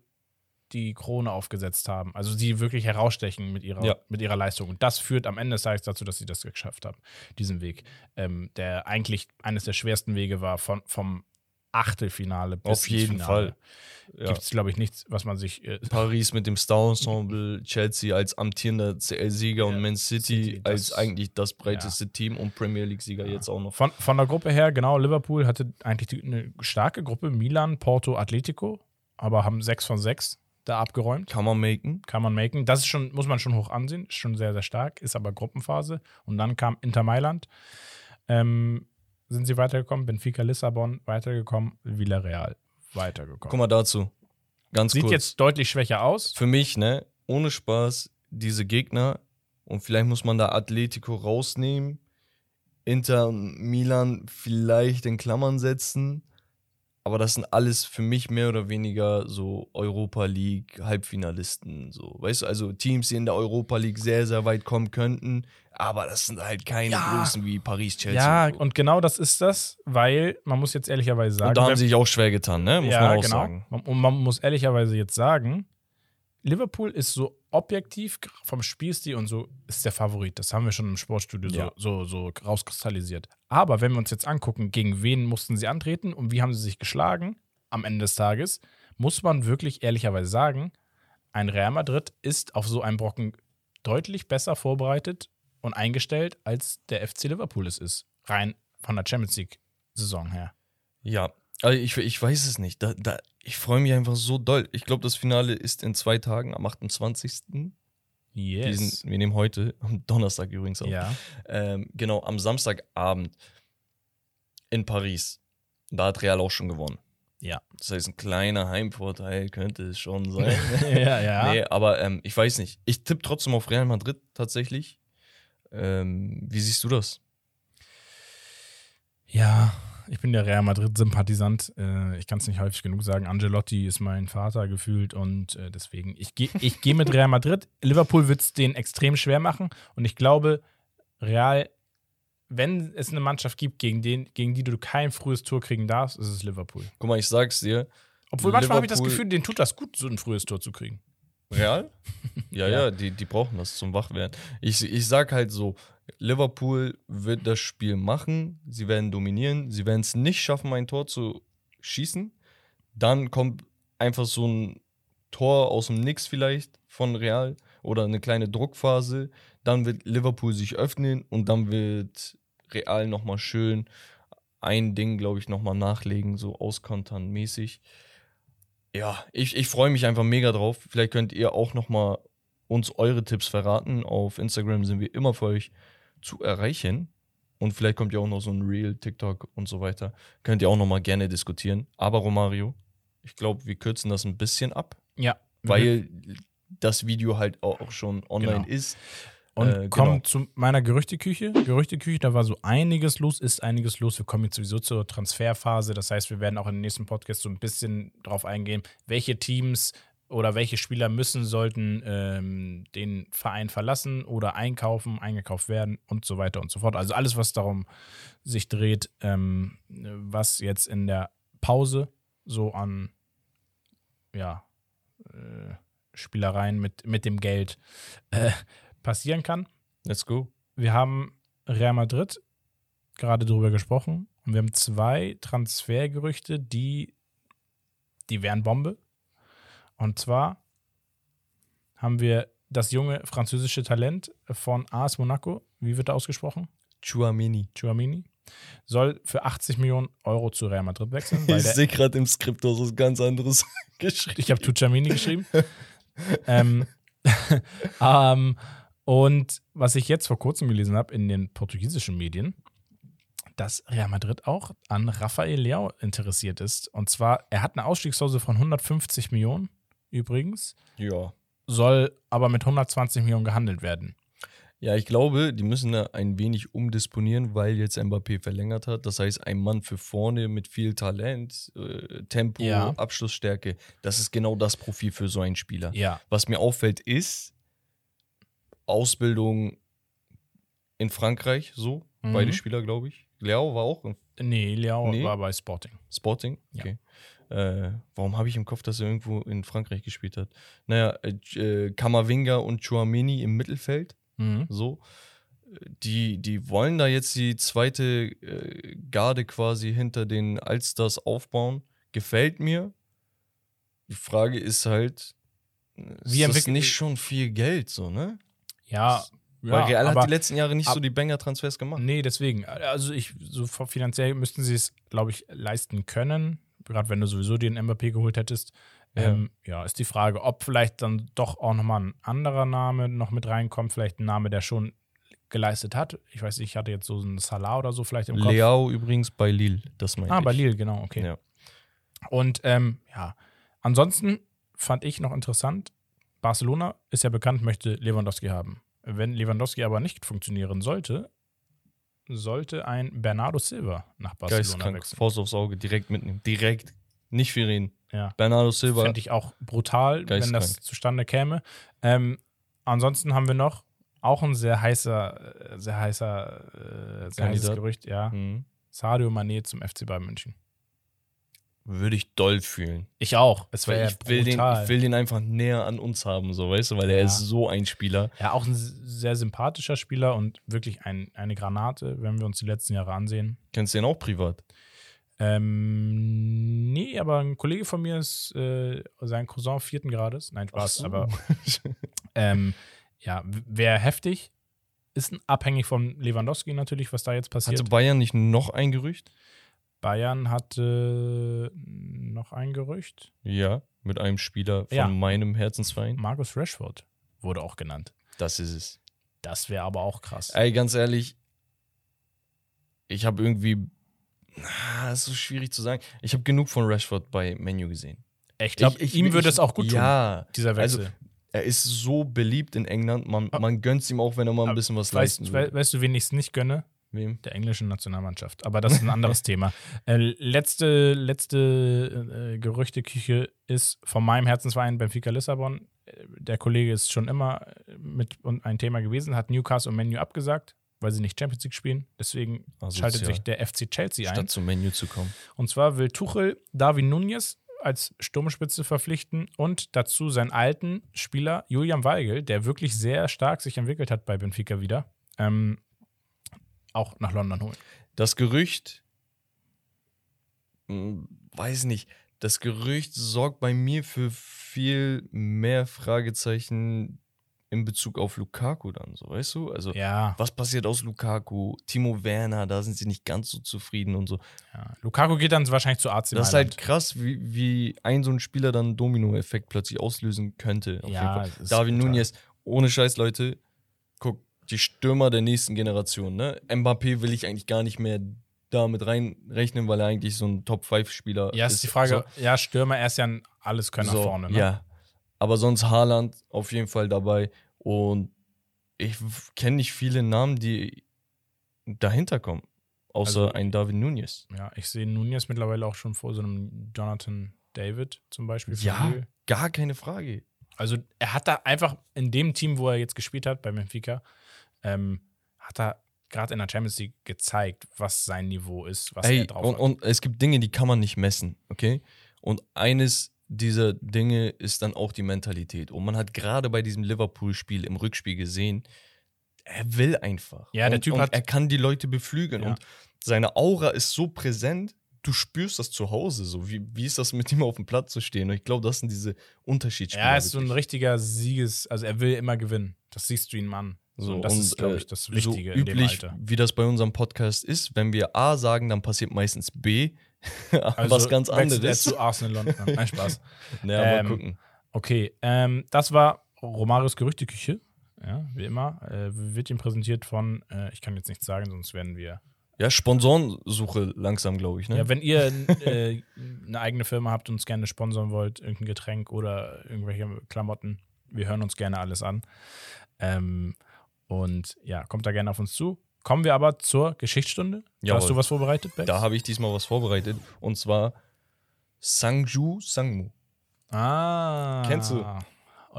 [0.73, 2.13] die Krone aufgesetzt haben.
[2.13, 3.95] Also die wirklich herausstechen mit ihrer, Ja.
[4.10, 4.69] mit ihrer Leistung.
[4.69, 6.97] Und das führt am Ende des Tages dazu, dass sie das geschafft haben,
[7.39, 7.84] diesen Weg.
[8.17, 11.23] Ähm, der eigentlich eines der schwersten Wege war, von, vom
[11.78, 13.26] Achtelfinale bis Auf jeden Finale.
[13.26, 13.56] Fall.
[14.18, 14.28] Ja.
[14.28, 15.66] Gibt es, glaube ich, nichts, was man sich.
[15.66, 20.94] Äh, Paris mit dem Star-Ensemble, Chelsea als amtierender CL-Sieger Ja, und Man City, City, als
[20.94, 23.34] eigentlich das breiteste Team und Premier League-Sieger Ja.
[23.34, 23.74] jetzt auch noch.
[23.74, 27.30] von, von der Gruppe her, genau, Liverpool hatte eigentlich die, eine starke Gruppe.
[27.32, 28.80] Milan, Porto, Atletico,
[29.18, 31.30] aber haben 6 von 6 da abgeräumt.
[31.30, 32.02] Kann man maken.
[32.08, 32.66] Kann man machen.
[32.66, 35.34] Das ist schon, muss man schon hoch ansehen, ist schon sehr, sehr stark, ist aber
[35.34, 36.00] Gruppenphase.
[36.26, 37.48] Und dann kam Inter Mailand.
[38.30, 38.86] Ähm,
[39.30, 40.06] sind sie weitergekommen?
[40.06, 42.56] Benfica Lissabon weitergekommen, Villarreal
[42.94, 43.50] weitergekommen.
[43.52, 44.12] Guck mal dazu.
[44.74, 45.12] Ganz Sieht kurz.
[45.12, 46.34] jetzt deutlich schwächer aus.
[46.34, 49.20] Für mich, ne, ohne Spaß, diese Gegner
[49.66, 52.00] und vielleicht muss man da Atletico rausnehmen,
[52.86, 56.24] Inter Milan vielleicht in Klammern setzen,
[57.08, 62.41] aber das sind alles für mich mehr oder weniger so Europa League Halbfinalisten, so, weißt
[62.41, 66.26] du, also Teams, die in der Europa League sehr, sehr weit kommen könnten, aber das
[66.28, 67.15] sind halt keine Ja.
[67.17, 68.22] Größen wie Paris, Chelsea.
[68.22, 71.63] Ja, und, und genau das ist das, weil man muss jetzt ehrlicherweise sagen, und da
[71.63, 73.65] haben sie sich auch schwer getan, ne, muss man auch sagen.
[73.70, 75.65] Man- Und man muss ehrlicherweise jetzt sagen,
[76.43, 80.39] Liverpool ist so objektiv vom Spielstil und so ist der Favorit.
[80.39, 81.72] Das haben wir schon im Sportstudio Ja.
[81.76, 83.28] so, so, so rauskristallisiert.
[83.50, 86.62] Aber wenn wir uns jetzt angucken, gegen wen mussten sie antreten und wie haben sie
[86.62, 87.38] sich geschlagen
[87.70, 88.62] am Ende des Tages,
[88.98, 90.72] muss man wirklich ehrlicherweise sagen,
[91.32, 93.34] ein Real Madrid ist auf so einem Brocken
[93.84, 95.30] deutlich besser vorbereitet
[95.62, 98.06] und eingestellt, als der FC Liverpool es ist.
[98.26, 100.54] Rein von der Champions League-Saison her.
[101.02, 102.82] Ja, also ich, ich weiß es nicht.
[102.84, 104.70] Da, da, ich freue mich einfach so doll.
[104.72, 107.32] Ich glaube, das Finale ist in zwei Tagen, am 28.
[108.34, 108.78] Yes.
[108.78, 110.89] Diesen, wir nehmen heute, am Donnerstag übrigens auf.
[110.89, 111.15] ja.
[111.48, 113.36] Ähm, genau, am Samstagabend
[114.70, 115.39] in Paris.
[115.89, 116.99] Da hat Real auch schon gewonnen.
[117.39, 117.62] Ja.
[117.78, 120.55] Das heißt, ein kleiner Heimvorteil könnte es schon sein.
[120.84, 121.51] ja, ja.
[121.53, 122.80] Nee, aber ähm, ich weiß nicht.
[122.86, 124.99] Ich tippe trotzdem auf Real Madrid tatsächlich.
[125.72, 127.22] Ähm, wie siehst du das?
[129.28, 129.74] Ja,
[130.10, 131.74] ich bin der Real Madrid-Sympathisant.
[131.78, 133.28] Äh, ich kann es nicht häufig genug sagen.
[133.28, 137.68] Angelotti ist mein Vater gefühlt und äh, deswegen, ich gehe ich geh mit Real Madrid.
[137.82, 140.62] Liverpool wird es denen extrem schwer machen und ich glaube,
[141.22, 141.70] Real,
[142.49, 146.18] wenn es eine Mannschaft gibt, gegen, den, gegen die du kein frühes Tor kriegen darfst,
[146.18, 146.84] ist es Liverpool.
[146.99, 147.88] Guck mal, ich sag's dir.
[148.32, 150.72] Obwohl manchmal habe ich das Gefühl, denen tut das gut, so ein frühes Tor zu
[150.72, 151.01] kriegen.
[151.52, 151.89] Real?
[152.52, 152.86] Ja, Ja.
[152.86, 154.39] ja, die, die brauchen das zum Wachwerden.
[154.62, 155.76] Ich, ich sag halt so,
[156.20, 161.08] Liverpool wird das Spiel machen, sie werden dominieren, sie werden es nicht schaffen, ein Tor
[161.08, 161.41] zu
[161.82, 162.32] schießen.
[162.95, 163.64] Dann kommt
[164.00, 164.80] einfach so ein
[165.32, 169.30] Tor aus dem Nix vielleicht von Real oder eine kleine Druckphase.
[169.64, 172.38] Dann wird Liverpool sich öffnen und dann wird
[172.72, 173.86] Real nochmal schön
[174.62, 177.82] ein Ding, glaube ich, nochmal nachlegen, so auskontern mäßig.
[178.98, 180.80] Ja, ich, ich freue mich einfach mega drauf.
[180.89, 182.18] Vielleicht könnt ihr auch nochmal
[182.68, 184.04] uns eure Tipps verraten.
[184.04, 185.72] Auf Instagram sind wir immer für euch
[186.22, 187.08] zu erreichen.
[187.60, 190.14] Und vielleicht kommt ja auch noch so ein Reel, TikTok und so weiter.
[190.43, 191.88] Könnt ihr auch nochmal gerne diskutieren.
[191.98, 192.76] Aber Romario,
[193.24, 195.38] ich glaube, wir kürzen das ein bisschen ab, Ja.
[195.64, 196.08] weil
[196.70, 198.68] das Video halt auch schon online Genau.
[198.68, 198.98] ist.
[199.58, 200.24] Und Äh, kommen genau.
[200.24, 201.51] zu meiner Gerüchteküche.
[201.51, 204.18] Gerüchteküche, da war so einiges los, ist einiges los.
[204.20, 205.93] Wir kommen jetzt sowieso zur Transferphase.
[205.93, 209.38] Das heißt, wir werden auch in den nächsten Podcast so ein bisschen drauf eingehen, welche
[209.39, 209.93] Teams
[210.30, 216.38] oder welche Spieler müssen, sollten ähm, den Verein verlassen oder einkaufen, eingekauft werden und so
[216.38, 216.95] weiter und so fort.
[216.95, 217.86] Also alles, was darum
[218.43, 221.32] sich dreht, ähm, was jetzt in der
[221.62, 222.10] Pause
[222.45, 223.10] so an
[224.36, 224.66] ja,
[225.34, 225.76] äh,
[226.14, 227.80] Spielereien mit, mit dem Geld
[228.32, 228.51] äh,
[229.08, 229.70] passieren kann.
[230.03, 230.51] Let's go.
[230.76, 231.32] Wir haben
[231.66, 232.41] Real Madrid
[233.16, 237.14] gerade darüber gesprochen und wir haben zwei Transfergerüchte, die,
[238.30, 238.97] die wären Bombe.
[239.95, 240.62] Und zwar
[241.95, 246.68] haben wir das junge französische Talent von AS Monaco, wie wird er ausgesprochen?
[247.01, 247.70] Chuamini.
[247.80, 248.26] Chouamini.
[248.84, 251.45] Soll für 80 Millionen Euro zu Real Madrid wechseln.
[251.47, 253.66] Ich sehe gerade im Skript aus was ganz anderes
[253.99, 254.41] geschrieben.
[254.41, 255.47] ich habe Tucciamini geschrieben.
[256.45, 256.86] ähm,
[258.01, 258.58] ähm,
[259.08, 262.55] und was ich jetzt vor kurzem gelesen habe in den portugiesischen Medien,
[263.55, 266.89] dass Real Madrid auch an Rafael Leao interessiert ist.
[266.93, 269.70] Und zwar, er hat eine Ausstiegsklausel von 150 Millionen
[270.12, 271.32] übrigens, Ja.
[271.68, 274.16] soll aber mit 120 Millionen gehandelt werden.
[274.82, 279.05] Ja, ich glaube, die müssen da ein wenig umdisponieren, weil jetzt Mbappé verlängert hat.
[279.05, 282.89] Das heißt, ein Mann für vorne mit viel Talent, äh, Tempo, Ja.
[282.97, 285.91] Abschlussstärke, das ist genau das Profil für so einen Spieler.
[285.95, 286.20] Ja.
[286.30, 287.53] Was mir auffällt, ist
[288.88, 289.78] Ausbildung
[290.98, 292.04] in Frankreich, so.
[292.24, 292.34] Mhm.
[292.34, 293.28] Beide Spieler, glaube ich.
[293.40, 294.04] Leao war auch
[294.40, 295.24] Nee, Leao Nee.
[295.24, 295.92] war bei Sporting.
[296.10, 296.58] Sporting.
[296.72, 296.82] Ja.
[296.84, 296.98] Okay.
[297.50, 300.50] Äh, warum habe ich im Kopf, dass er irgendwo in Frankreich gespielt hat?
[300.86, 304.16] Naja, äh, äh, Kamavinga und Chouamini im Mittelfeld.
[304.38, 304.66] Mhm.
[304.70, 305.00] So.
[306.04, 311.84] Die, die wollen da jetzt die zweite äh, Garde quasi hinter den Allstars aufbauen.
[312.12, 312.94] Gefällt mir.
[314.10, 315.36] Die Frage ist halt,
[316.24, 318.40] ist das nicht schon viel Geld so, ne?
[318.88, 319.24] Ja,
[319.62, 322.02] Weil ja, Real aber- hat die letzten Jahre nicht so ab- die Banger-Transfers gemacht.
[322.02, 322.66] Nee, deswegen.
[322.66, 326.60] Also ich, so finanziell müssten sie es, glaube ich, leisten können.
[326.86, 328.72] Gerade wenn du sowieso den Mbappé geholt hättest.
[329.16, 329.24] Ja.
[329.24, 333.32] Ähm, ja, ist die Frage, ob vielleicht dann doch auch nochmal ein anderer Name noch
[333.32, 333.92] mit reinkommt.
[333.92, 334.94] Vielleicht ein Name, der schon
[335.50, 336.20] geleistet hat.
[336.32, 338.52] Ich weiß nicht, ich hatte jetzt so einen Salah oder so vielleicht im Kopf.
[338.52, 340.46] Leao übrigens bei Lille, das meine Ah, ich.
[340.46, 341.24] bei Lille, genau, okay.
[341.26, 341.38] Ja.
[342.30, 343.36] Und ähm, ja,
[343.82, 344.40] ansonsten
[344.76, 345.94] fand ich noch interessant,
[346.42, 348.82] Barcelona ist ja bekannt, möchte Lewandowski haben.
[349.04, 351.30] Wenn Lewandowski aber nicht funktionieren sollte,
[352.28, 355.18] sollte ein Bernardo Silva nach Barcelona Geisteskrank, wechseln.
[355.18, 356.42] Faust aufs Auge, direkt mitnehmen.
[356.46, 356.94] Direkt.
[357.30, 357.92] Nicht viel reden.
[358.12, 358.32] Ja.
[358.38, 359.04] Bernardo Silva.
[359.04, 361.62] Fände ich auch brutal, wenn das zustande käme.
[362.02, 362.38] Ähm,
[362.86, 363.84] ansonsten haben wir noch
[364.22, 367.76] auch ein sehr heißer, äh, sehr heißer, äh, sehr heißes.
[367.76, 368.30] Gerücht, ja.
[368.30, 368.66] Mhm.
[368.90, 370.56] Sadio Mané zum FC Bayern München.
[371.90, 373.08] Würde ich doll fühlen.
[373.18, 373.68] Ich auch.
[373.72, 376.92] Es wäre ich will, den, ich will den einfach näher an uns haben, so weißt
[376.92, 377.26] du, weil er Ja.
[377.26, 378.30] ist so ein Spieler.
[378.42, 382.66] Ja, auch ein sehr sympathischer Spieler und wirklich ein, eine Granate, wenn wir uns die
[382.66, 383.58] letzten Jahre ansehen.
[383.72, 384.62] Kennst du den auch privat?
[385.40, 390.52] Ähm, nee, aber ein Kollege von mir ist äh, sein Cousin vierten Grades.
[390.52, 391.06] Nein, Spaß, so.
[391.06, 391.30] aber
[392.36, 392.74] ähm,
[393.20, 394.52] ja, wäre heftig.
[395.14, 397.80] Ist abhängig von Lewandowski natürlich, was da jetzt passiert.
[397.80, 399.32] Hatte Bayern nicht noch ein Gerücht?
[400.02, 403.32] Bayern hatte noch ein Gerücht.
[403.43, 405.08] Ja, mit einem Spieler von Ja.
[405.08, 406.16] meinem Herzensverein.
[406.18, 407.06] Marcus Rashford
[407.41, 408.14] wurde auch genannt.
[408.38, 409.00] Das ist es.
[409.41, 410.50] Das wäre aber auch krass.
[410.52, 411.36] Ey, ganz ehrlich,
[413.08, 413.88] ich habe irgendwie,
[415.06, 416.02] das ist so schwierig zu sagen.
[416.22, 418.24] Ich habe genug von Rashford bei Menu gesehen.
[418.60, 421.14] Ich glaube, ihm würde ich- es auch gut tun, Ja, dieser also Wechsel.
[421.52, 423.28] er ist so beliebt in England.
[423.28, 425.74] Man, man gönnt ihm auch, wenn er mal ein bisschen was weißt, leisten will.
[425.74, 426.84] weißt du, wen ich es nicht gönne?
[427.18, 427.41] Wem?
[427.41, 428.65] Der englischen Nationalmannschaft.
[428.65, 429.74] Aber das ist ein anderes Thema.
[430.05, 435.88] Äh, letzte letzte äh, Gerüchteküche ist von meinem Herzensverein Benfica Lissabon.
[436.05, 437.61] Äh, Der Kollege ist schon immer
[437.97, 441.74] mit und ein Thema gewesen, hat Newcastle und Menu abgesagt, weil sie nicht Champions League
[441.74, 442.07] spielen.
[442.20, 443.11] Deswegen Asozial.
[443.11, 444.36] schaltet sich der FC Chelsea ein.
[444.36, 445.34] Statt zum Menü zu kommen.
[445.55, 452.03] Und zwar will Tuchel Darwin Nunez als Sturmspitze verpflichten und dazu seinen alten Spieler Julian
[452.03, 455.78] Weigel, der wirklich sehr stark sich entwickelt hat bei Benfica wieder, ähm,
[456.94, 457.78] auch nach London holen.
[458.16, 459.04] Das Gerücht,
[460.88, 462.10] hm, weiß nicht,
[462.40, 467.20] das Gerücht sorgt bei mir für viel mehr Fragezeichen
[467.70, 469.72] in Bezug auf Lukaku dann, so weißt du?
[469.72, 471.76] Also, Ja, was passiert aus Lukaku?
[471.86, 474.40] Timo Werner, da sind sie nicht ganz so zufrieden und so.
[474.74, 474.96] ja.
[475.02, 478.40] Lukaku geht dann wahrscheinlich zu AC Das ist halt krass, wie, wie ein so ein
[478.40, 481.02] Spieler dann einen Domino-Effekt plötzlich auslösen könnte.
[481.04, 481.52] Auf Ja, jeden Fall.
[481.86, 481.92] brutal.
[481.92, 482.34] Nunez,
[482.64, 483.58] ohne Scheiß, Leute,
[484.68, 486.61] die Stürmer der nächsten Generation, ne?
[486.68, 488.20] Mbappé will ich eigentlich gar nicht mehr
[488.70, 493.07] damit reinrechnen, weil er eigentlich so ein Top-5-Spieler Ja, ist die Frage, ja, Stürmer, er
[493.07, 494.51] ist ja ein Alleskönner so, vorne.
[494.51, 494.57] Ne?
[494.57, 494.84] Ja.
[495.39, 497.49] Aber sonst Haaland auf jeden Fall dabei.
[497.78, 498.32] Und
[498.97, 499.15] ich
[499.55, 501.03] kenne nicht viele Namen, die
[501.86, 502.63] dahinter kommen.
[503.13, 504.47] Außer Also- ein David Nunez.
[504.55, 508.74] ja, ich sehe Nunez mittlerweile auch schon vor so einem Jonathan David zum Beispiel.
[508.76, 509.13] Ja,
[509.45, 510.43] gar keine Frage.
[510.76, 514.22] Also er hat da einfach in dem Team, wo er jetzt gespielt hat, bei Benfica,
[514.84, 515.21] ähm,
[515.57, 519.45] hat er gerade in der Champions League gezeigt, was sein Niveau ist, was Ey, er
[519.45, 519.82] drauf und, hat.
[519.82, 522.01] und es gibt Dinge, die kann man nicht messen, okay?
[522.41, 525.89] Und eines dieser Dinge ist dann auch die Mentalität.
[525.91, 528.84] Und man hat gerade bei diesem Liverpool-Spiel im Rückspiel gesehen,
[529.63, 530.69] er will einfach.
[530.73, 532.63] Ja, der und, Typ und hat- Er kann die Leute beflügeln.
[532.63, 532.69] Ja.
[532.69, 532.80] Und
[533.23, 536.45] seine Aura ist so präsent, du spürst das zu Hause.
[536.45, 536.69] So.
[536.69, 538.49] Wie, wie ist das mit ihm auf dem Platz zu stehen?
[538.49, 540.25] Und ich glaube, das sind diese Unterschiedsspieler.
[540.25, 540.78] er ist so ein wirklich.
[540.78, 542.95] richtiger Sieges, also er will immer gewinnen.
[543.09, 543.97] Das siehst du ihm an.
[544.18, 546.36] So, und das ist, glaube äh, ich, das Wichtige so in dem üblich, Alter.
[546.39, 550.11] wie das bei unserem Podcast ist, wenn wir A sagen, dann passiert meistens B.
[550.72, 552.03] was ganz er anderes.
[552.03, 552.76] zu Arsenal London.
[552.95, 553.39] Nein, Spaß.
[553.84, 554.59] Ja, mal Ähm, gucken.
[554.91, 557.80] Okay, ähm, das war Romarios Gerüchteküche.
[558.26, 558.99] Ja, wie immer.
[559.03, 562.41] Äh, wird ihm präsentiert von, äh, ich kann jetzt nichts sagen, sonst werden wir.
[562.80, 564.89] Ja, Sponsorensuche langsam, glaube ich.
[564.89, 564.97] Ne?
[564.97, 565.51] Ja, wenn ihr
[565.86, 566.22] äh,
[566.68, 570.99] eine eigene Firma habt und uns gerne sponsern wollt, irgendein Getränk oder irgendwelche Klamotten,
[571.30, 572.41] wir hören uns gerne alles an.
[573.20, 573.76] Ähm,
[574.28, 575.97] und ja, kommt da gerne auf uns zu.
[576.23, 577.84] Kommen wir aber zur Geschichtsstunde.
[578.01, 578.19] Jawohl.
[578.19, 579.07] Hast du was vorbereitet, Bex?
[579.07, 580.38] da habe ich diesmal was vorbereitet.
[580.59, 581.13] Und zwar
[581.99, 583.32] Sangju Sangmu.
[583.89, 584.84] Ah.
[584.88, 585.25] Kennst du?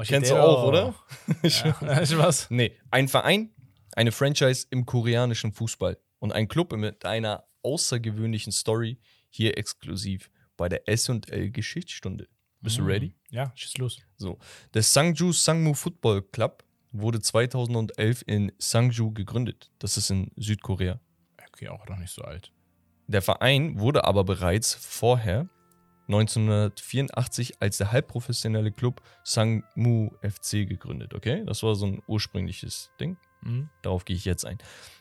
[0.03, 0.95] Kennst du auch, oder?
[1.43, 1.75] Ja,
[2.19, 2.49] was?
[2.49, 3.49] Nee, ein Verein,
[3.93, 8.99] eine Franchise im koreanischen Fußball und ein Club mit einer außergewöhnlichen Story
[9.29, 12.27] hier exklusiv bei der S&L Geschichtsstunde.
[12.61, 13.15] Bist du ready?
[13.29, 13.99] Ja, schieß los.
[14.17, 14.37] So,
[14.73, 19.71] der Sangju Sangmu Football Club wurde 2011 in Sangju gegründet.
[19.79, 20.99] Das ist in Südkorea.
[21.47, 22.51] Okay, auch noch nicht so alt.
[23.07, 25.49] Der Verein wurde aber bereits vorher
[26.07, 31.43] 1984 als der halbprofessionelle Club Sangmu FC gegründet, okay?
[31.45, 33.17] Das war so ein ursprüngliches Ding.
[33.41, 33.69] Mhm.
[33.83, 34.57] Darauf gehe ich jetzt ein.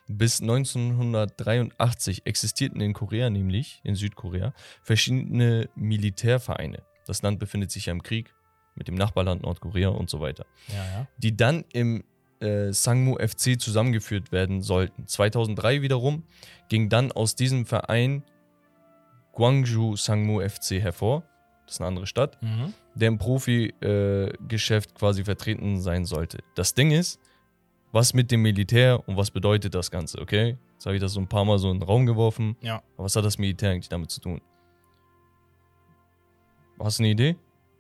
[0.07, 6.83] Bis 1983 existierten in Korea, nämlich in Südkorea, verschiedene Militärvereine.
[7.07, 8.35] Das Land befindet sich ja im Krieg
[8.79, 11.07] mit dem Nachbarland Nordkorea und so weiter, Ja, ja.
[11.19, 12.05] die dann im
[12.41, 15.07] äh, Sangmu FC zusammengeführt werden sollten.
[15.07, 16.23] 2003 wiederum
[16.69, 18.23] ging dann aus diesem Verein
[19.35, 21.25] Gwangju Sangmu FC hervor.
[21.67, 22.73] Das ist eine andere Stadt Mhm.
[22.95, 26.39] der im Profi-Geschäft quasi vertreten sein sollte.
[26.55, 27.21] Das Ding ist,
[27.93, 30.57] was mit dem Militär und was bedeutet das Ganze, okay?
[30.75, 32.57] Jetzt habe ich das so ein paar Mal so in den Raum geworfen.
[32.61, 32.83] Ja.
[32.97, 34.41] Aber was hat das Militär eigentlich damit zu tun?
[36.81, 37.37] Hast du eine Idee?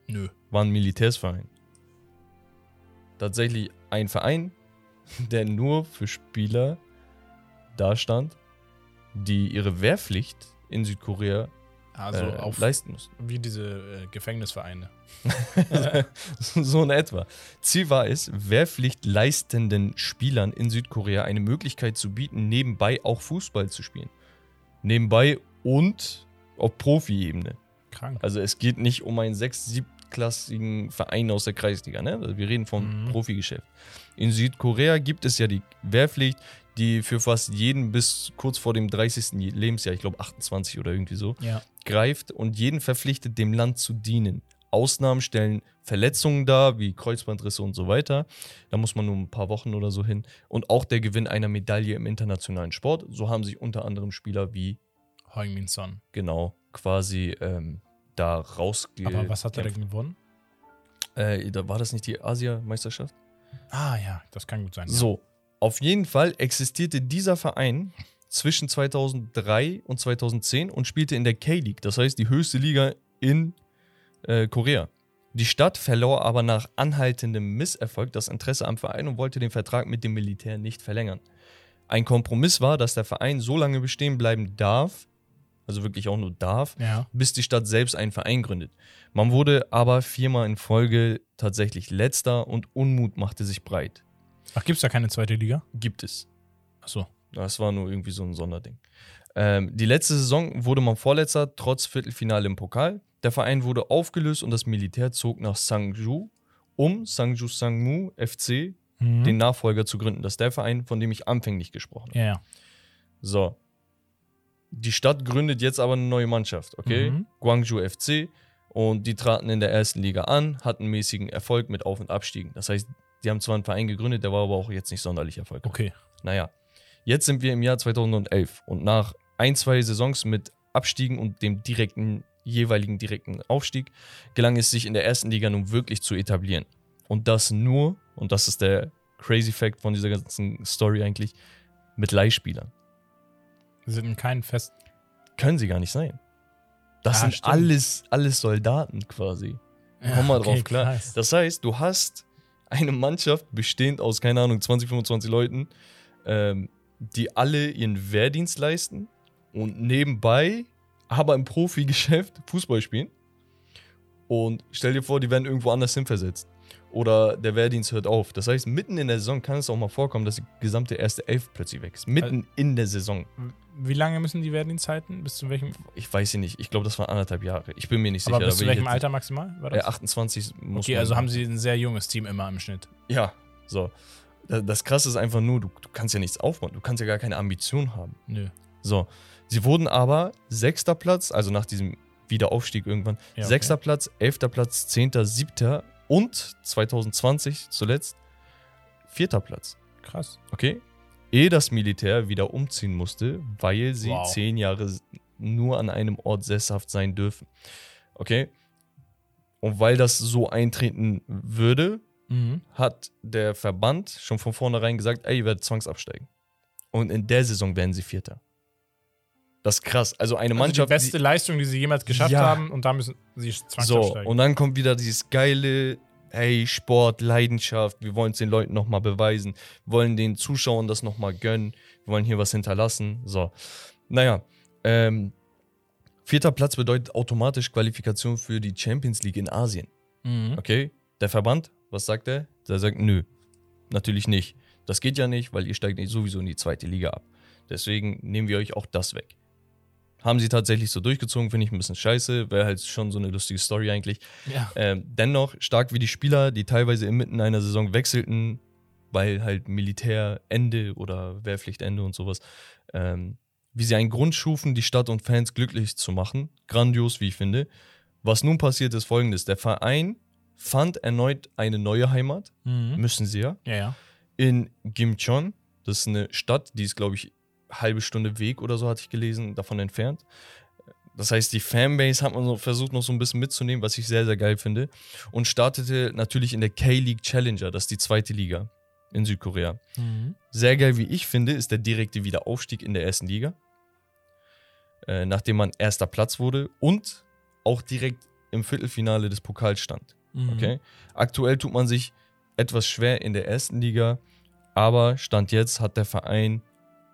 [0.08, 0.28] Nö.
[0.50, 1.48] War ein Militärsverein.
[3.18, 4.52] Tatsächlich ein Verein,
[5.30, 6.78] der nur für Spieler
[7.76, 8.36] dastand,
[9.14, 10.36] die ihre Wehrpflicht
[10.68, 11.48] in Südkorea
[11.98, 13.14] also äh, auf, leisten mussten.
[13.28, 14.88] Wie diese äh, Gefängnisvereine.
[16.38, 17.26] so in etwa.
[17.60, 23.68] Ziel war es, Wehrpflicht leistenden Spielern in Südkorea eine Möglichkeit zu bieten, nebenbei auch Fußball
[23.68, 24.10] zu spielen.
[24.82, 27.56] Nebenbei und auf Profi-Ebene.
[27.90, 28.18] Krank.
[28.22, 32.02] Also es geht nicht um ein 6-, 7-, drittklassigen Verein aus der Kreisliga.
[32.02, 32.18] Ne?
[32.20, 33.10] Also wir reden vom mhm.
[33.10, 33.66] Profigeschäft.
[34.16, 36.38] In Südkorea gibt es ja die Wehrpflicht,
[36.76, 39.32] die für fast jeden bis kurz vor dem 30.
[39.54, 41.62] Lebensjahr, ich glaube 28 oder irgendwie so, ja.
[41.84, 44.42] greift und jeden verpflichtet, dem Land zu dienen.
[44.70, 48.26] Ausnahmen stellen Verletzungen dar, wie Kreuzbandrisse und so weiter.
[48.68, 50.26] Da muss man nur ein paar Wochen oder so hin.
[50.48, 53.06] Und auch der Gewinn einer Medaille im internationalen Sport.
[53.08, 54.78] So haben sich unter anderem Spieler wie
[55.34, 56.02] Heung-Min Son.
[56.12, 57.80] Genau, quasi ähm,
[58.18, 59.06] da rausge...
[59.06, 60.16] Aber was hat er denn gewonnen?
[61.14, 63.14] Äh, da war das nicht die Asiameisterschaft?
[63.70, 64.88] Ah ja, das kann gut sein.
[64.88, 65.20] So,
[65.60, 67.92] auf jeden Fall existierte dieser Verein
[68.28, 73.54] zwischen 2003 und 2010 und spielte in der K-League, das heißt die höchste Liga in
[74.22, 74.88] äh, Korea.
[75.32, 79.86] Die Stadt verlor aber nach anhaltendem Misserfolg das Interesse am Verein und wollte den Vertrag
[79.86, 81.20] mit dem Militär nicht verlängern.
[81.86, 85.07] Ein Kompromiss war, dass der Verein so lange bestehen bleiben darf,
[85.68, 87.06] also wirklich auch nur darf, Ja.
[87.12, 88.72] bis die Stadt selbst einen Verein gründet.
[89.12, 94.02] Man wurde aber viermal in Folge tatsächlich letzter und Unmut machte sich breit.
[94.54, 95.62] Ach, gibt's da keine zweite Liga?
[95.74, 96.26] Gibt es.
[96.80, 97.06] Achso.
[97.32, 98.78] Das war nur irgendwie so ein Sonderding.
[99.36, 103.02] Ähm, die letzte Saison wurde man Vorletzter, trotz Viertelfinale im Pokal.
[103.22, 106.30] Der Verein wurde aufgelöst und das Militär zog nach Sangju,
[106.76, 109.22] um Sangju Sangmu FC, Mhm.
[109.24, 110.22] den Nachfolger zu gründen.
[110.22, 112.18] Das ist der Verein, von dem ich anfänglich gesprochen habe.
[112.18, 112.42] ja.
[113.20, 113.56] So.
[114.70, 117.10] Die Stadt gründet jetzt aber eine neue Mannschaft, okay?
[117.10, 117.26] Mhm.
[117.40, 118.28] Guangzhou FC.
[118.68, 122.52] Und die traten in der ersten Liga an, hatten mäßigen Erfolg mit Auf- und Abstiegen.
[122.54, 122.86] Das heißt,
[123.24, 125.70] die haben zwar einen Verein gegründet, der war aber auch jetzt nicht sonderlich erfolgreich.
[125.70, 125.92] Okay.
[126.22, 126.50] Naja,
[127.04, 131.62] jetzt sind wir im Jahr 2011 und nach ein, zwei Saisons mit Abstiegen und dem
[131.62, 133.90] direkten, jeweiligen direkten Aufstieg
[134.34, 136.66] gelang es sich in der ersten Liga nun wirklich zu etablieren.
[137.08, 141.32] Und das nur, und das ist der crazy Fact von dieser ganzen Story eigentlich,
[141.96, 142.70] mit Leihspielern.
[143.90, 144.72] Sind kein Fest.
[145.36, 146.18] Können sie gar nicht sein.
[147.02, 147.52] Das Ah, sind stimmt.
[147.54, 149.56] alles, alles Soldaten quasi.
[150.14, 150.98] Komm mal drauf klar.
[151.14, 152.24] Das heißt, du hast
[152.70, 155.68] eine Mannschaft bestehend aus, keine Ahnung, 20, 25 Leuten,
[156.26, 156.68] ähm,
[156.98, 159.08] die alle ihren Wehrdienst leisten
[159.52, 160.64] und nebenbei
[161.08, 163.10] aber im Profigeschäft Fußball spielen.
[164.28, 166.46] Und stell dir vor, die werden irgendwo anders hin versetzt.
[166.90, 168.32] Oder der Wehrdienst hört auf.
[168.32, 171.26] Das heißt, mitten in der Saison kann es auch mal vorkommen, dass die gesamte erste
[171.28, 172.08] Elf plötzlich weg ist.
[172.08, 173.26] Mitten in der Saison.
[173.80, 175.22] Wie lange müssen die Wehrdienst halten?
[175.22, 175.72] Bis zu welchem?
[175.94, 176.58] Ich weiß sie nicht.
[176.58, 177.72] Ich glaube, das waren anderthalb Jahre.
[177.76, 178.36] Ich bin mir nicht sicher.
[178.36, 179.54] aber bis zu welchem Alter maximal?
[179.60, 179.84] War Äh, das?
[179.86, 182.88] 28 muss okay, also haben sie ein sehr junges Team immer im Schnitt.
[183.08, 183.32] Ja,
[183.66, 183.90] so.
[184.48, 186.72] Da- Das Krasse ist einfach nur, du, du kannst ja nichts aufbauen.
[186.72, 188.14] Du kannst ja gar keine Ambition haben.
[188.26, 188.46] Nö.
[188.82, 189.06] So.
[189.48, 191.96] Sie wurden aber sechster Platz, also nach diesem
[192.28, 193.48] Wiederaufstieg irgendwann, Ja, okay.
[193.48, 198.16] sechster Platz, elfter Platz, zehnter, siebter und 2020 zuletzt
[199.08, 199.76] vierter Platz.
[200.02, 200.38] Krass.
[200.50, 200.80] Okay?
[201.30, 204.26] Ehe das Militär wieder umziehen musste, weil sie Wow.
[204.32, 204.90] zehn Jahre
[205.38, 207.46] nur an einem Ort sesshaft sein dürfen.
[208.14, 208.48] Okay?
[209.60, 212.60] Und weil das so eintreten würde, Mhm.
[212.74, 216.28] hat der Verband schon von vornherein gesagt, ey, ihr werdet zwangsabsteigen.
[216.90, 218.40] Und in der Saison werden sie Vierter.
[219.62, 220.14] Das ist krass.
[220.18, 220.88] Also eine Also die Mannschaft.
[220.88, 222.40] beste Leistung, die sie jemals geschafft Ja.
[222.40, 225.98] haben und da müssen sie die, so, und dann kommt wieder dieses geile,
[226.30, 229.54] hey, Sport, Leidenschaft, wir wollen es den Leuten nochmal beweisen,
[229.84, 231.72] wir wollen den Zuschauern das nochmal gönnen,
[232.04, 233.20] wir wollen hier was hinterlassen.
[233.24, 233.50] So.
[234.08, 234.42] Naja,
[234.84, 235.32] ähm,
[236.24, 239.88] vierter Platz bedeutet automatisch Qualifikation für die Champions League in Asien.
[240.24, 240.54] mhm.
[240.58, 242.46] Okay, der Verband, was sagt er?
[242.68, 243.22] Der sagt, nö,
[243.92, 244.54] natürlich nicht.
[244.86, 247.22] Das geht ja nicht, weil ihr steigt nicht sowieso in die zweite Liga ab.
[247.68, 249.36] Deswegen nehmen wir euch auch das weg.
[250.22, 252.50] Haben sie tatsächlich so durchgezogen, finde ich ein bisschen scheiße.
[252.50, 254.18] Wäre halt schon so eine lustige Story eigentlich.
[254.52, 254.70] Ja.
[254.74, 258.58] Ähm, dennoch stark wie die Spieler, die teilweise inmitten einer Saison wechselten,
[259.12, 262.40] weil halt Militärende oder Wehrpflichtende und sowas,
[262.92, 263.38] ähm,
[263.74, 266.48] wie sie einen Grund schufen, die Stadt und Fans glücklich zu machen.
[266.66, 267.68] Grandios, wie ich finde.
[268.22, 270.16] Was nun passiert ist folgendes: Der Verein
[270.56, 272.96] fand erneut eine neue Heimat, Mhm.
[272.96, 273.94] müssen sie ja, Ja, ja.
[274.36, 275.54] in Gimcheon.
[275.84, 277.32] Das ist eine Stadt, die ist, glaube ich,
[277.70, 280.24] halbe Stunde Weg oder so, hatte ich gelesen, davon entfernt.
[281.16, 284.06] Das heißt, die Fanbase hat man so versucht, noch so ein bisschen mitzunehmen, was ich
[284.06, 284.88] sehr, sehr geil finde.
[285.32, 288.70] Und startete natürlich in der K-League Challenger, das ist die zweite Liga
[289.12, 289.80] in Südkorea.
[289.96, 290.36] Mhm.
[290.50, 293.54] Sehr geil, wie ich finde, ist der direkte Wiederaufstieg in der ersten Liga.
[295.08, 297.24] Äh, nachdem man erster Platz wurde und
[297.64, 300.16] auch direkt im Viertelfinale des Pokals stand.
[300.34, 300.50] Mhm.
[300.50, 300.80] Okay.
[301.14, 302.12] Aktuell tut man sich
[302.56, 304.18] etwas schwer in der ersten Liga,
[304.74, 306.62] aber Stand jetzt hat der Verein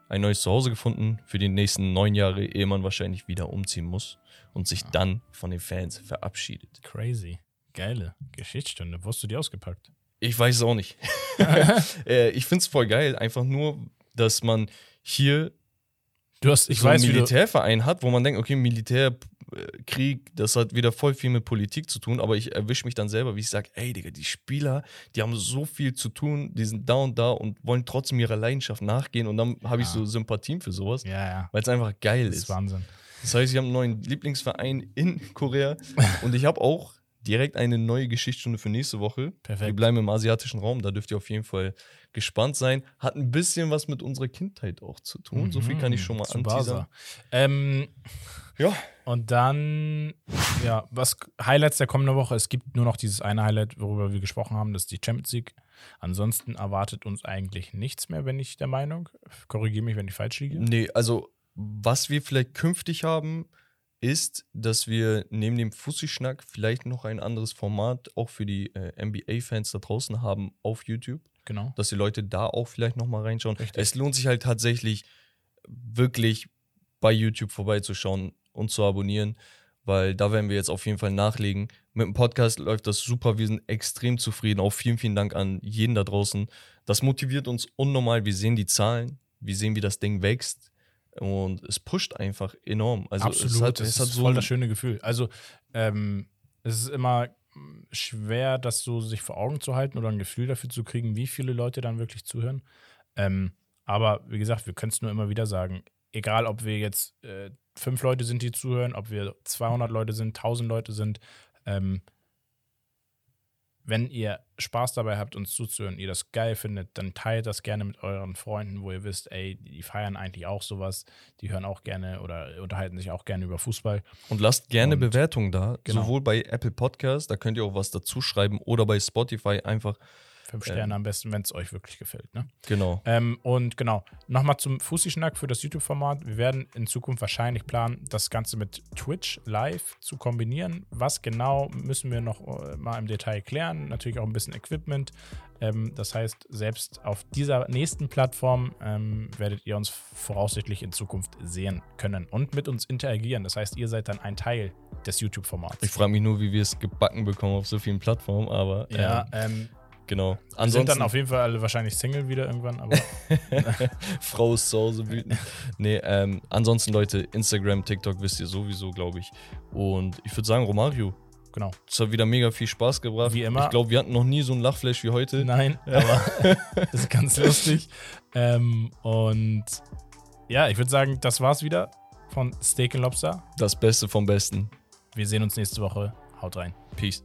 [0.08, 4.18] ein neues Zuhause gefunden für die nächsten neun Jahre, ehe man wahrscheinlich wieder umziehen muss
[4.52, 6.82] und sich dann von den Fans verabschiedet.
[6.82, 7.38] Crazy.
[7.72, 8.98] Geile Geschichtsstunde.
[9.02, 9.90] Wo hast du die ausgepackt?
[10.20, 10.96] Ich weiß es auch nicht.
[12.06, 13.84] äh, ich finde es voll geil, einfach nur,
[14.14, 14.70] dass man
[15.02, 15.52] hier
[16.40, 18.54] Du hast, ich so weiß, einen Militärverein hat, wo man denkt, okay,
[19.54, 23.08] Militärkrieg, das hat wieder voll viel mit Politik zu tun, aber ich erwische mich dann
[23.08, 24.82] selber, wie ich sage, ey Digga, die Spieler,
[25.14, 28.36] die haben so viel zu tun, die sind da und da und wollen trotzdem ihrer
[28.36, 29.94] Leidenschaft nachgehen und dann habe ich Ja.
[29.94, 31.48] so Sympathien für sowas, Ja, ja.
[31.52, 32.42] weil es einfach geil Das ist.
[32.44, 32.84] ist Wahnsinn.
[33.22, 35.76] Das heißt, ich habe einen neuen Lieblingsverein in Korea
[36.22, 36.92] und ich habe auch
[37.26, 39.32] direkt eine neue Geschichtsstunde für nächste Woche.
[39.42, 39.66] Perfekt.
[39.66, 41.74] Wir bleiben im asiatischen Raum, da dürft ihr auf jeden Fall
[42.12, 42.84] gespannt sein.
[42.98, 45.50] Hat ein bisschen was mit unserer Kindheit auch zu tun.
[45.50, 46.86] So viel kann ich schon mal anteasern.
[47.32, 47.88] Ähm,
[48.56, 48.72] Ja,
[49.04, 50.14] und dann,
[50.64, 52.36] ja, was Highlights der kommenden Woche?
[52.36, 55.32] Es gibt nur noch dieses eine Highlight, worüber wir gesprochen haben, das ist die Champions
[55.32, 55.54] League.
[55.98, 59.08] Ansonsten erwartet uns eigentlich nichts mehr, wenn ich der Meinung.
[59.48, 60.60] Korrigiere mich, wenn ich falsch liege.
[60.60, 63.46] Nee, also was wir vielleicht künftig haben,
[64.04, 68.92] ist, dass wir neben dem Fussi-Schnack vielleicht noch ein anderes Format auch für die äh,
[69.02, 71.72] NBA-Fans da draußen haben auf YouTube, Genau.
[71.76, 73.56] dass die Leute da auch vielleicht noch mal reinschauen.
[73.56, 73.80] Richtig.
[73.80, 75.04] Es lohnt sich halt tatsächlich
[75.66, 76.48] wirklich
[77.00, 79.38] bei YouTube vorbeizuschauen und zu abonnieren,
[79.84, 81.68] weil da werden wir jetzt auf jeden Fall nachlegen.
[81.94, 84.60] Mit dem Podcast läuft das super, wir sind extrem zufrieden.
[84.60, 86.46] Auch vielen, vielen Dank an jeden da draußen.
[86.84, 88.26] Das motiviert uns unnormal.
[88.26, 90.70] Wir sehen die Zahlen, wir sehen, wie das Ding wächst
[91.20, 93.06] und es pusht einfach enorm.
[93.10, 94.98] Also Absolut, es hat, das es hat ist so voll das schöne Gefühl.
[95.02, 95.28] Also,
[95.72, 96.28] ähm,
[96.62, 100.46] es ist immer mm, schwer, das so sich vor Augen zu halten oder ein Gefühl
[100.46, 102.62] dafür zu kriegen, wie viele Leute dann wirklich zuhören.
[103.16, 103.52] Ähm,
[103.84, 105.84] aber wie gesagt, wir können es nur immer wieder sagen.
[106.12, 110.36] Egal, ob wir jetzt äh, fünf Leute sind, die zuhören, ob wir 200 Leute sind,
[110.36, 111.20] 1000 Leute sind,
[111.66, 112.02] ähm,
[113.86, 117.84] wenn ihr Spaß dabei habt, uns zuzuhören, ihr das geil findet, dann teilt das gerne
[117.84, 121.04] mit euren Freunden, wo ihr wisst, ey, die feiern eigentlich auch sowas,
[121.40, 124.02] die hören auch gerne oder unterhalten sich auch gerne über Fußball.
[124.30, 126.02] Und lasst gerne Und- Bewertungen da, Genau.
[126.02, 129.98] sowohl bei Apple Podcast, da könnt ihr auch was dazu schreiben, oder bei Spotify einfach.
[130.44, 130.72] Fünf Ähm.
[130.72, 132.32] Sterne am besten, wenn es euch wirklich gefällt.
[132.34, 132.46] Ne?
[132.66, 133.02] Genau.
[133.04, 136.26] Ähm, und genau, nochmal zum Fussi-Schnack für das YouTube-Format.
[136.26, 140.86] Wir werden in Zukunft wahrscheinlich planen, das Ganze mit Twitch live zu kombinieren.
[140.90, 143.88] Was genau, müssen wir noch äh, mal im Detail klären.
[143.88, 145.12] Natürlich auch ein bisschen Equipment.
[145.60, 151.32] Ähm, das heißt, selbst auf dieser nächsten Plattform ähm, werdet ihr uns voraussichtlich in Zukunft
[151.42, 153.44] sehen können und mit uns interagieren.
[153.44, 154.72] Das heißt, ihr seid dann ein Teil
[155.06, 155.82] des YouTube-Formats.
[155.82, 159.26] Ich frage mich nur, wie wir es gebacken bekommen auf so vielen Plattformen, aber Ja,
[159.32, 159.68] ähm, ähm,
[160.06, 160.30] genau.
[160.30, 162.96] wir sind Ansonsten dann auf jeden Fall alle wahrscheinlich Single wieder irgendwann, aber
[164.20, 165.38] Frau ist zu Hause wütend.
[165.78, 169.30] nee, ähm, ansonsten Leute, Instagram, TikTok wisst ihr sowieso, glaube ich.
[169.72, 171.14] Und ich würde sagen, Romario,
[171.52, 171.70] genau.
[171.88, 173.32] es hat wieder mega viel Spaß gebracht.
[173.32, 173.64] Wie immer.
[173.64, 175.44] Ich glaube, wir hatten noch nie so ein Lachflash wie heute.
[175.44, 176.20] Nein, aber
[176.74, 177.88] das ist ganz lustig.
[178.34, 179.64] Ähm, und
[180.48, 181.90] ja, ich würde sagen, das war's wieder
[182.28, 183.42] von Steak and Lobster.
[183.58, 184.70] Das Beste vom Besten.
[185.14, 186.12] Wir sehen uns nächste Woche.
[186.40, 186.74] Haut rein.
[186.96, 187.24] Peace.